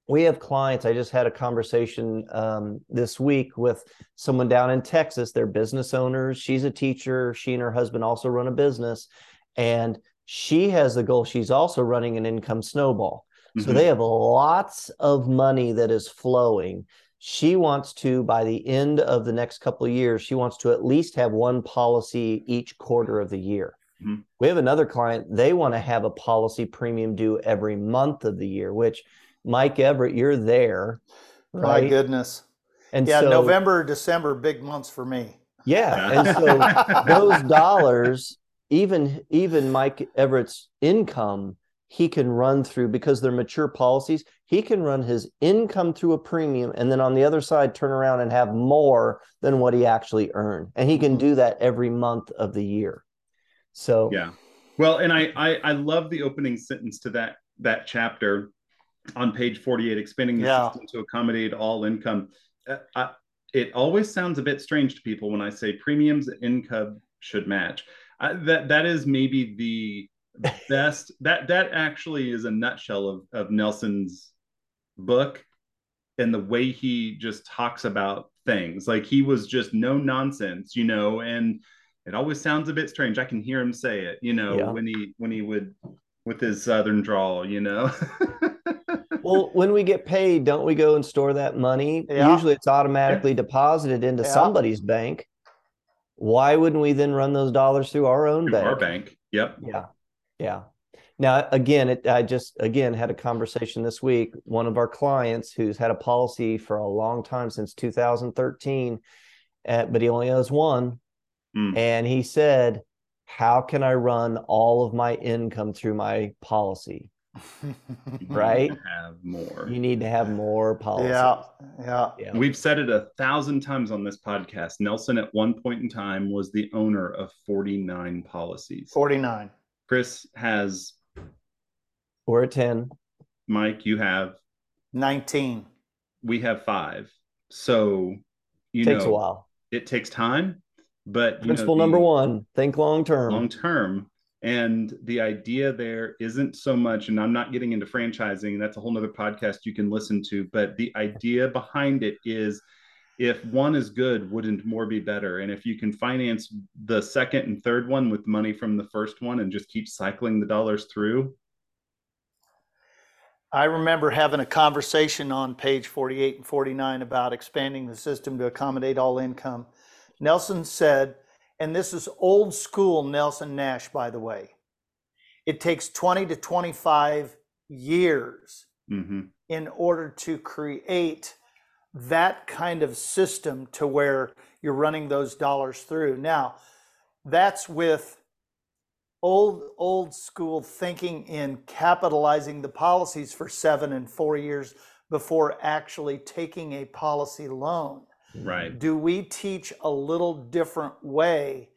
we 0.09 0.23
have 0.23 0.41
clients. 0.41 0.87
I 0.87 0.95
just 0.95 1.11
had 1.11 1.27
a 1.27 1.31
conversation 1.31 2.25
um, 2.31 2.81
this 2.89 3.21
week 3.21 3.57
with 3.59 3.85
someone 4.17 4.49
down 4.49 4.71
in 4.71 4.81
Texas. 4.81 5.33
They're 5.33 5.47
business 5.47 5.93
owners. 5.93 6.39
She's 6.39 6.65
a 6.65 6.71
teacher. 6.71 7.35
She 7.35 7.53
and 7.53 7.63
her 7.63 7.71
husband 7.71 8.03
also 8.03 8.29
run 8.31 8.49
a 8.49 8.53
business, 8.53 9.09
and 9.57 9.99
she 10.25 10.71
has 10.71 10.95
the 10.95 11.03
goal. 11.03 11.25
She's 11.25 11.51
also 11.51 11.83
running 11.83 12.17
an 12.17 12.25
income 12.25 12.63
snowball. 12.63 13.27
So 13.59 13.71
Mhm. 13.71 13.75
they 13.75 13.87
have 13.87 14.01
lots 14.01 14.89
of 15.01 15.29
money 15.29 15.73
that 15.73 15.91
is 15.91 16.09
flowing. 16.09 16.87
She 17.19 17.57
wants 17.57 17.93
to, 17.95 18.23
by 18.23 18.45
the 18.45 18.67
end 18.67 19.01
of 19.01 19.25
the 19.25 19.33
next 19.33 19.59
couple 19.59 19.87
of 19.87 19.93
years, 19.93 20.23
she 20.23 20.35
wants 20.35 20.57
to 20.59 20.73
at 20.73 20.85
least 20.85 21.17
have 21.17 21.33
one 21.33 21.63
policy 21.63 22.45
each 22.47 22.79
quarter 22.79 23.19
of 23.21 23.31
the 23.31 23.39
year. 23.39 23.77
Mhm. 24.03 24.23
We 24.39 24.49
have 24.49 24.59
another 24.59 24.87
client, 24.87 25.27
they 25.29 25.53
want 25.53 25.75
to 25.75 25.81
have 25.81 26.05
a 26.05 26.11
policy 26.11 26.65
premium 26.65 27.17
due 27.17 27.41
every 27.41 27.75
month 27.75 28.25
of 28.25 28.39
the 28.39 28.47
year, 28.47 28.73
which 28.73 29.03
Mike 29.49 29.79
Everett, 29.79 30.15
you're 30.15 30.37
there. 30.37 31.01
My 31.55 31.87
goodness. 31.89 32.45
And 32.93 33.09
Yeah, 33.09 33.21
so, 33.21 33.31
November, 33.31 33.83
December, 33.83 34.35
big 34.35 34.63
months 34.63 34.91
for 34.91 35.05
me. 35.05 35.37
Yeah. 35.65 36.11
And 36.13 36.27
so 36.29 37.05
those 37.09 37.43
dollars, 37.43 38.39
even 38.71 39.23
even 39.31 39.73
Mike 39.73 40.09
Everett's 40.15 40.69
income, 40.81 41.57
he 41.89 42.09
can 42.09 42.29
run 42.29 42.63
through 42.63 42.89
because 42.89 43.21
they're 43.21 43.33
mature 43.33 43.69
policies. 43.69 44.25
He 44.45 44.63
can 44.63 44.83
run 44.83 45.03
his 45.03 45.31
income 45.41 45.95
through 45.95 46.13
a 46.13 46.19
premium, 46.19 46.73
and 46.75 46.93
then 46.93 47.01
on 47.01 47.15
the 47.15 47.25
other 47.25 47.41
side, 47.41 47.75
turn 47.75 47.91
around 47.91 48.21
and 48.21 48.31
have 48.31 48.55
more 48.55 49.21
than 49.41 49.59
what 49.59 49.75
he 49.75 49.87
actually 49.87 50.31
earned, 50.35 50.69
and 50.77 50.89
he 50.89 50.99
can 50.99 51.17
Mhm. 51.17 51.21
do 51.21 51.35
that 51.37 51.57
every 51.61 51.91
month 51.91 52.31
of 52.33 52.53
the 52.53 52.65
year. 52.65 53.05
So 53.73 54.11
Yeah. 54.13 54.33
Well, 54.79 54.99
and 54.99 55.13
I, 55.13 55.33
I 55.35 55.57
I 55.65 55.73
love 55.73 56.09
the 56.11 56.23
opening 56.23 56.57
sentence 56.57 56.99
to 57.01 57.11
that 57.11 57.37
that 57.61 57.87
chapter 57.87 58.51
on 59.17 59.33
page 59.33 59.63
48, 59.63 59.99
expanding 59.99 60.39
the 60.39 60.47
Yeah. 60.47 60.69
system 60.71 60.87
to 60.93 60.99
accommodate 61.01 61.53
all 61.53 61.85
income. 61.85 62.29
Uh, 62.69 62.79
I, 62.95 63.11
it 63.55 63.73
always 63.73 64.13
sounds 64.13 64.39
a 64.39 64.43
bit 64.43 64.61
strange 64.61 64.95
to 64.97 65.03
people 65.03 65.31
when 65.31 65.41
I 65.41 65.51
say 65.51 65.73
premiums 65.75 66.29
income 66.43 67.01
should 67.21 67.47
match. 67.49 67.85
I, 68.21 68.35
that 68.35 68.69
that 68.69 68.85
is 68.87 69.07
maybe 69.07 69.55
the 69.57 70.51
best. 70.69 71.13
that 71.21 71.49
that 71.49 71.71
actually 71.73 72.31
is 72.31 72.45
a 72.45 72.51
nutshell 72.51 73.09
of 73.09 73.23
of 73.33 73.51
Nelson's 73.51 74.31
book 74.97 75.45
and 76.19 76.35
the 76.35 76.39
way 76.41 76.71
he 76.73 77.17
just 77.17 77.47
talks 77.47 77.85
about 77.85 78.31
things. 78.45 78.87
Like 78.89 79.07
he 79.07 79.23
was 79.23 79.47
just 79.47 79.73
no 79.73 79.97
nonsense, 79.97 80.75
you 80.77 80.85
know, 80.85 81.21
and 81.21 81.61
it 82.07 82.15
always 82.15 82.41
sounds 82.41 82.69
a 82.69 82.73
bit 82.73 82.91
strange. 82.91 83.19
I 83.19 83.25
can 83.25 83.41
hear 83.41 83.61
him 83.61 83.73
say 83.73 84.01
it, 84.01 84.19
you 84.23 84.33
know, 84.33 84.59
Yeah. 84.59 84.71
when 84.73 84.87
he 84.87 85.15
when 85.19 85.31
he 85.31 85.43
would 85.43 85.75
with 86.25 86.41
his 86.41 86.63
southern 86.63 87.01
drawl, 87.03 87.47
you 87.49 87.61
know. 87.61 87.91
well, 89.31 89.51
when 89.53 89.73
we 89.73 89.83
get 89.83 90.07
paid, 90.07 90.45
don't 90.45 90.65
we 90.65 90.75
go 90.75 90.95
and 90.97 91.05
store 91.05 91.35
that 91.35 91.57
money? 91.57 92.07
Yeah. 92.09 92.33
Usually, 92.33 92.55
it's 92.55 92.67
automatically 92.67 93.35
deposited 93.35 94.05
into 94.05 94.23
Yeah. 94.23 94.31
somebody's 94.31 94.81
bank. 94.81 95.27
Why 96.17 96.57
wouldn't 96.57 96.83
we 96.83 96.93
then 96.93 97.13
run 97.13 97.33
those 97.33 97.53
dollars 97.53 97.93
through 97.93 98.07
our 98.07 98.27
own 98.27 98.51
bank? 98.51 98.67
Our 98.67 98.77
bank. 98.77 99.17
Yep. 99.33 99.59
Yeah. 99.67 99.85
Yeah. 100.39 100.63
Now, 101.19 101.49
again, 101.51 101.89
it, 101.89 102.07
I 102.07 102.23
just 102.23 102.57
again 102.61 102.95
had 102.95 103.11
a 103.11 103.15
conversation 103.15 103.83
this 103.83 104.03
week. 104.03 104.35
One 104.45 104.67
of 104.67 104.79
our 104.79 104.87
clients 104.89 105.53
who's 105.53 105.77
had 105.77 105.91
a 105.91 105.97
policy 105.97 106.59
for 106.59 106.77
a 106.77 106.89
long 106.89 107.25
time 107.25 107.51
since 107.51 107.75
2013, 107.75 109.01
uh, 109.67 109.87
but 109.87 110.01
he 110.01 110.09
only 110.09 110.29
has 110.29 110.51
one. 110.51 111.01
Mm. 111.57 111.77
And 111.77 112.07
he 112.07 112.23
said, 112.23 112.83
How 113.27 113.63
can 113.63 113.83
I 113.83 113.95
run 113.95 114.37
all 114.37 114.87
of 114.87 114.95
my 114.95 115.15
income 115.15 115.73
through 115.73 115.95
my 115.95 116.35
policy? 116.41 117.09
Right? 118.29 118.71
Have 118.71 119.17
more. 119.23 119.69
You 119.71 119.79
need 119.79 120.01
to 120.01 120.09
have 120.09 120.31
more 120.31 120.75
policies. 120.75 121.11
yeah, 121.11 121.43
yeah. 121.81 122.11
Yeah. 122.19 122.33
We've 122.37 122.57
said 122.57 122.79
it 122.79 122.91
a 122.91 123.09
thousand 123.17 123.61
times 123.61 123.91
on 123.91 124.05
this 124.05 124.19
podcast. 124.21 124.75
Nelson, 124.81 125.19
at 125.19 125.33
one 125.35 125.55
point 125.61 125.83
in 125.83 125.89
time, 125.89 126.31
was 126.31 126.53
the 126.53 126.71
owner 126.75 127.09
of 127.11 127.31
49 127.47 128.23
policies. 128.23 128.91
49. 128.93 129.51
Chris 129.89 130.27
has, 130.35 130.93
We're 132.27 132.45
at 132.45 132.51
10. 132.51 132.91
Mike, 133.47 133.87
you 133.87 133.97
have, 133.99 134.35
19. 134.93 135.65
we 136.23 136.41
have 136.41 136.65
five. 136.65 137.11
So, 137.51 138.15
you 138.73 138.85
Takes 138.85 139.05
know, 139.05 139.11
a 139.11 139.13
while. 139.15 139.49
it 139.71 139.87
takes 139.87 140.11
time, 140.11 140.63
but 141.07 141.35
you 141.35 141.39
know, 141.41 141.47
Principle 141.47 141.77
number 141.77 141.99
one 141.99 142.45
think 142.55 142.77
long 142.77 143.05
term. 143.05 143.33
long 143.33 143.49
term. 143.49 144.11
And 144.43 144.97
the 145.03 145.21
idea 145.21 145.73
there 145.73 146.15
isn't 146.21 146.55
so 146.55 146.77
much, 146.77 147.09
and 147.09 147.19
I'm 147.19 147.33
not 147.33 147.53
getting 147.53 147.73
into 147.73 147.87
franchising, 147.87 148.53
and 148.53 148.63
that's 148.63 148.77
a 148.77 148.81
whole 148.81 148.93
nother 148.93 149.09
podcast 149.09 149.59
you 149.65 149.75
can 149.75 149.91
listen 149.91 150.23
to. 150.31 150.45
But 150.53 150.77
the 150.77 150.93
idea 150.95 151.49
behind 151.49 152.05
it 152.05 152.19
is 152.25 152.63
if 153.19 153.45
one 153.47 153.75
is 153.75 153.91
good, 153.91 154.31
wouldn't 154.31 154.65
more 154.65 154.87
be 154.87 155.01
better? 155.01 155.41
And 155.41 155.51
if 155.51 155.67
you 155.67 155.77
can 155.77 155.93
finance 155.93 156.55
the 156.85 157.03
second 157.03 157.47
and 157.47 157.63
third 157.63 157.89
one 157.89 158.11
with 158.11 158.29
money 158.29 158.53
from 158.53 158.77
the 158.77 158.85
first 158.85 159.21
one 159.21 159.41
and 159.41 159.51
just 159.51 159.69
keep 159.69 159.89
cycling 159.89 160.39
the 160.39 160.47
dollars 160.47 160.87
through, 160.93 161.35
I 163.51 163.65
remember 163.65 164.11
having 164.11 164.41
a 164.41 164.47
conversation 164.47 165.33
on 165.33 165.55
page 165.55 165.87
48 165.87 166.37
and 166.37 166.47
49 166.47 167.01
about 167.01 167.33
expanding 167.33 167.87
the 167.87 167.97
system 167.97 168.39
to 168.39 168.47
accommodate 168.47 168.99
all 168.99 169.19
income. 169.19 169.67
Nelson 170.21 170.65
said, 170.65 171.15
and 171.61 171.75
this 171.75 171.93
is 171.93 172.09
old 172.19 172.55
school 172.55 173.03
Nelson 173.03 173.57
Nash, 173.57 173.89
by 173.89 174.11
the 174.11 174.21
way, 174.21 174.51
it 175.47 175.61
takes 175.61 175.89
20 175.89 176.27
to 176.27 176.37
25 176.37 177.37
years 177.69 178.67
hmm 178.89 179.21
in 179.49 179.67
order 179.69 180.11
to 180.11 180.37
create 180.37 181.35
that 181.95 182.47
kind 182.47 182.83
of 182.83 182.99
system 182.99 183.67
to 183.73 183.87
where 183.87 184.31
you're 184.61 184.75
running 184.75 185.09
those 185.09 185.35
dollars 185.35 185.81
through. 185.83 186.19
Now, 186.19 186.57
that's 187.25 187.67
with 187.69 188.19
old 189.23 189.63
old 189.79 190.15
school 190.15 190.61
thinking 190.63 191.27
in 191.27 191.59
capitalizing 191.67 192.63
the 192.63 192.69
policies 192.69 193.33
for 193.33 193.49
7 193.49 193.93
and 193.93 194.09
4 194.11 194.37
years 194.37 194.75
before 195.11 195.57
actually 195.63 196.19
taking 196.19 196.75
a 196.75 196.85
policy 196.85 197.49
loan. 197.49 198.03
Right. 198.35 198.79
Do 198.79 198.97
we 198.97 199.23
teach 199.23 199.73
a 199.81 199.91
little 199.91 200.35
different 200.35 200.95
way 201.03 201.71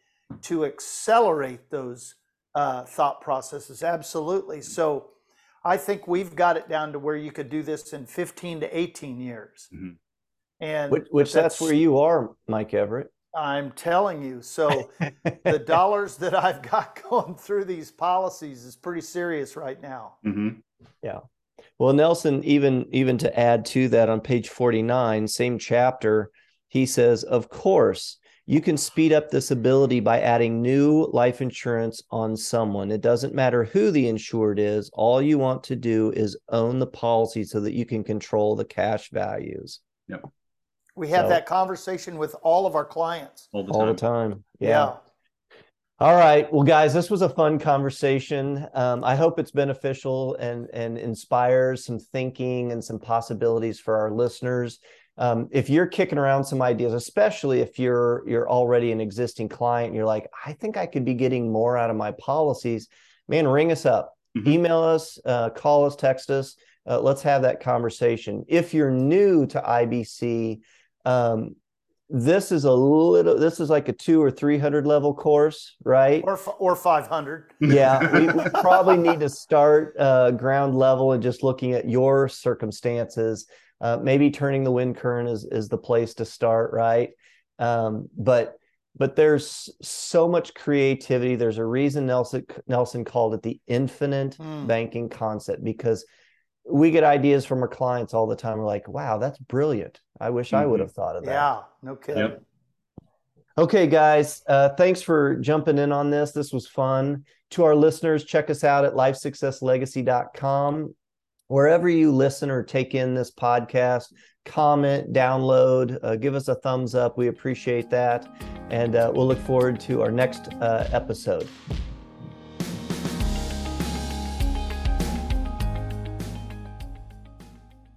to 0.44 0.66
accelerate 0.66 1.70
those 1.70 2.16
uh, 2.56 2.84
thought 2.84 3.22
processes? 3.22 3.84
Absolutely. 3.84 4.62
So, 4.62 5.08
I 5.64 5.78
think 5.78 6.08
we've 6.08 6.36
got 6.36 6.58
it 6.58 6.68
down 6.68 6.92
to 6.94 7.00
where 7.00 7.16
you 7.16 7.32
could 7.32 7.50
do 7.50 7.62
this 7.62 7.94
in 7.94 8.06
15 8.06 8.62
to 8.62 8.78
18 8.78 9.20
years. 9.20 9.70
Mm-hmm. 9.74 9.92
And 10.60 10.92
which, 10.92 11.08
which 11.12 11.34
that's, 11.34 11.60
that's 11.60 11.62
where 11.62 11.74
you 11.74 12.00
are, 12.00 12.32
Mike 12.48 12.74
Everett. 12.74 13.12
I'm 13.36 13.72
telling 13.72 14.24
you. 14.24 14.42
So 14.42 14.90
the 15.44 15.60
dollars 15.60 16.18
that 16.18 16.36
I've 16.36 16.62
got 16.62 17.02
going 17.10 17.36
through 17.36 17.66
these 17.66 17.92
policies 17.92 18.64
is 18.66 18.76
pretty 18.76 19.02
serious 19.02 19.56
right 19.56 19.82
now. 19.82 20.16
Mm-hmm. 20.26 20.60
Yeah. 21.04 21.20
Well, 21.78 21.94
Nelson, 21.94 22.44
even 22.44 22.86
even 22.92 23.18
to 23.20 23.40
add 23.40 23.66
to 23.68 23.88
that 23.90 24.10
on 24.10 24.22
page 24.22 24.50
49, 24.50 25.28
same 25.28 25.58
chapter, 25.58 26.32
he 26.72 26.86
says, 26.86 27.26
of 27.26 27.50
course, 27.50 28.18
you 28.46 28.62
can 28.62 28.78
speed 28.78 29.12
up 29.12 29.30
this 29.30 29.52
ability 29.52 30.00
by 30.00 30.22
adding 30.22 30.62
new 30.62 31.06
life 31.12 31.42
insurance 31.42 32.02
on 32.12 32.38
someone. 32.38 32.92
It 32.92 33.02
doesn't 33.02 33.36
matter 33.36 33.66
who 33.66 33.92
the 33.92 34.08
insured 34.08 34.58
is. 34.58 34.90
All 34.94 35.22
you 35.22 35.38
want 35.38 35.66
to 35.66 35.76
do 35.76 36.12
is 36.16 36.40
own 36.48 36.80
the 36.80 36.88
policy 36.88 37.44
so 37.44 37.60
that 37.60 37.74
you 37.74 37.86
can 37.86 38.06
control 38.06 38.56
the 38.56 38.64
cash 38.64 39.10
values. 39.12 39.82
Yep. 40.08 40.24
We 40.96 41.10
have 41.10 41.26
so, 41.26 41.30
that 41.30 41.46
conversation 41.46 42.18
with 42.18 42.36
all 42.42 42.66
of 42.66 42.74
our 42.74 42.86
clients 42.86 43.50
all 43.52 43.66
the 43.66 43.74
time. 43.74 43.82
All 43.82 43.88
the 43.88 43.94
time. 43.94 44.44
Yeah. 44.60 44.70
yeah. 44.70 44.94
All 46.00 46.16
right. 46.16 46.52
Well, 46.54 46.64
guys, 46.64 46.94
this 46.94 47.12
was 47.12 47.22
a 47.22 47.30
fun 47.30 47.60
conversation. 47.60 48.66
Um, 48.74 49.04
I 49.04 49.16
hope 49.16 49.40
it's 49.40 49.52
beneficial 49.52 50.36
and 50.36 50.68
and 50.74 50.98
inspires 50.98 51.86
some 51.86 52.00
thinking 52.00 52.72
and 52.72 52.84
some 52.84 52.98
possibilities 52.98 53.80
for 53.80 53.98
our 53.98 54.10
listeners. 54.10 54.80
Um, 55.18 55.50
if 55.52 55.70
you're 55.70 55.88
kicking 55.88 56.18
around 56.18 56.46
some 56.46 56.62
ideas, 56.62 56.94
especially 56.94 57.60
if 57.60 57.78
you're 57.78 58.24
you're 58.28 58.50
already 58.50 58.92
an 58.92 59.02
existing 59.02 59.50
client, 59.50 59.94
you're 59.94 60.06
like, 60.06 60.28
I 60.46 60.54
think 60.54 60.78
I 60.78 60.86
could 60.86 61.06
be 61.06 61.14
getting 61.14 61.52
more 61.52 61.78
out 61.78 61.90
of 61.90 61.96
my 61.96 62.12
policies. 62.14 62.88
Man, 63.28 63.48
ring 63.48 63.72
us 63.72 63.86
up, 63.86 64.14
mm-hmm. 64.38 64.50
email 64.50 64.80
us, 64.80 65.20
uh, 65.26 65.50
call 65.50 65.86
us, 65.86 65.96
text 65.96 66.30
us. 66.30 66.56
Uh, 66.88 67.00
let's 67.00 67.22
have 67.22 67.44
that 67.44 67.62
conversation. 67.62 68.44
If 68.48 68.74
you're 68.74 68.90
new 68.90 69.46
to 69.48 69.62
IBC, 69.62 70.62
um, 71.06 71.56
this 72.12 72.52
is 72.52 72.66
a 72.66 72.72
little 72.72 73.38
this 73.38 73.60
is 73.62 73.70
like 73.70 73.88
a 73.88 73.94
two 73.94 74.22
or 74.22 74.30
three 74.30 74.58
hundred 74.58 74.86
level 74.86 75.14
course 75.14 75.78
right 75.86 76.22
or 76.26 76.38
or 76.60 76.76
500 76.76 77.54
yeah 77.62 78.12
we, 78.12 78.28
we 78.28 78.50
probably 78.62 78.98
need 78.98 79.22
to 79.22 79.30
start 79.30 79.96
uh, 79.98 80.32
ground 80.32 80.76
level 80.76 81.14
and 81.14 81.24
just 81.24 81.42
looking 81.42 81.72
at 81.72 81.90
your 81.90 82.28
circumstances 82.28 83.48
uh, 83.82 83.98
maybe 84.02 84.32
turning 84.32 84.64
the 84.64 84.72
wind 84.72 84.96
current 84.96 85.28
is, 85.28 85.44
is 85.46 85.68
the 85.68 85.78
place 85.78 86.14
to 86.14 86.26
start 86.26 86.72
right 86.74 87.10
um, 87.60 88.08
but 88.18 88.56
but 88.98 89.16
there's 89.16 89.70
so 89.82 90.28
much 90.28 90.54
creativity 90.54 91.36
there's 91.36 91.58
a 91.58 91.66
reason 91.66 92.06
nelson 92.06 92.46
nelson 92.68 93.04
called 93.04 93.34
it 93.34 93.42
the 93.42 93.60
infinite 93.68 94.38
mm. 94.38 94.68
banking 94.68 95.10
concept 95.10 95.64
because 95.64 96.06
we 96.70 96.92
get 96.92 97.04
ideas 97.04 97.46
from 97.46 97.62
our 97.62 97.68
clients 97.68 98.14
all 98.14 98.28
the 98.28 98.36
time. 98.36 98.58
We're 98.58 98.66
like, 98.66 98.88
wow, 98.88 99.18
that's 99.18 99.40
brilliant. 99.40 100.00
I 100.20 100.30
wish 100.30 100.50
mm-hmm. 100.50 100.58
I 100.58 100.66
would 100.66 100.80
have 100.80 100.92
thought 100.92 101.16
of 101.16 101.26
that. 101.26 101.32
Yeah, 101.32 101.62
no 101.82 101.96
kidding. 101.96 102.24
Yep. 102.24 102.44
Okay, 103.58 103.88
guys, 103.88 104.44
uh, 104.48 104.70
thanks 104.70 105.02
for 105.02 105.36
jumping 105.38 105.78
in 105.78 105.92
on 105.92 106.10
this. 106.10 106.32
This 106.32 106.54
was 106.54 106.68
fun. 106.68 107.26
To 107.52 107.66
our 107.66 107.76
listeners, 107.76 108.24
check 108.24 108.50
us 108.50 108.64
out 108.64 108.86
at 108.86 108.94
lifesuccesslegacy.com. 108.94 110.96
Wherever 111.52 111.90
you 111.90 112.14
listen 112.14 112.50
or 112.50 112.64
take 112.64 112.96
in 112.96 113.14
this 113.14 113.30
podcast, 113.30 114.14
comment, 114.46 115.12
download, 115.12 116.00
uh, 116.02 116.16
give 116.16 116.34
us 116.34 116.48
a 116.48 116.56
thumbs 116.56 116.96
up. 116.96 117.18
We 117.18 117.28
appreciate 117.28 117.90
that. 117.90 118.26
And 118.70 118.96
uh, 118.96 119.12
we'll 119.14 119.28
look 119.28 119.38
forward 119.40 119.78
to 119.82 120.02
our 120.02 120.12
next 120.12 120.54
uh, 120.62 120.88
episode. 120.94 121.50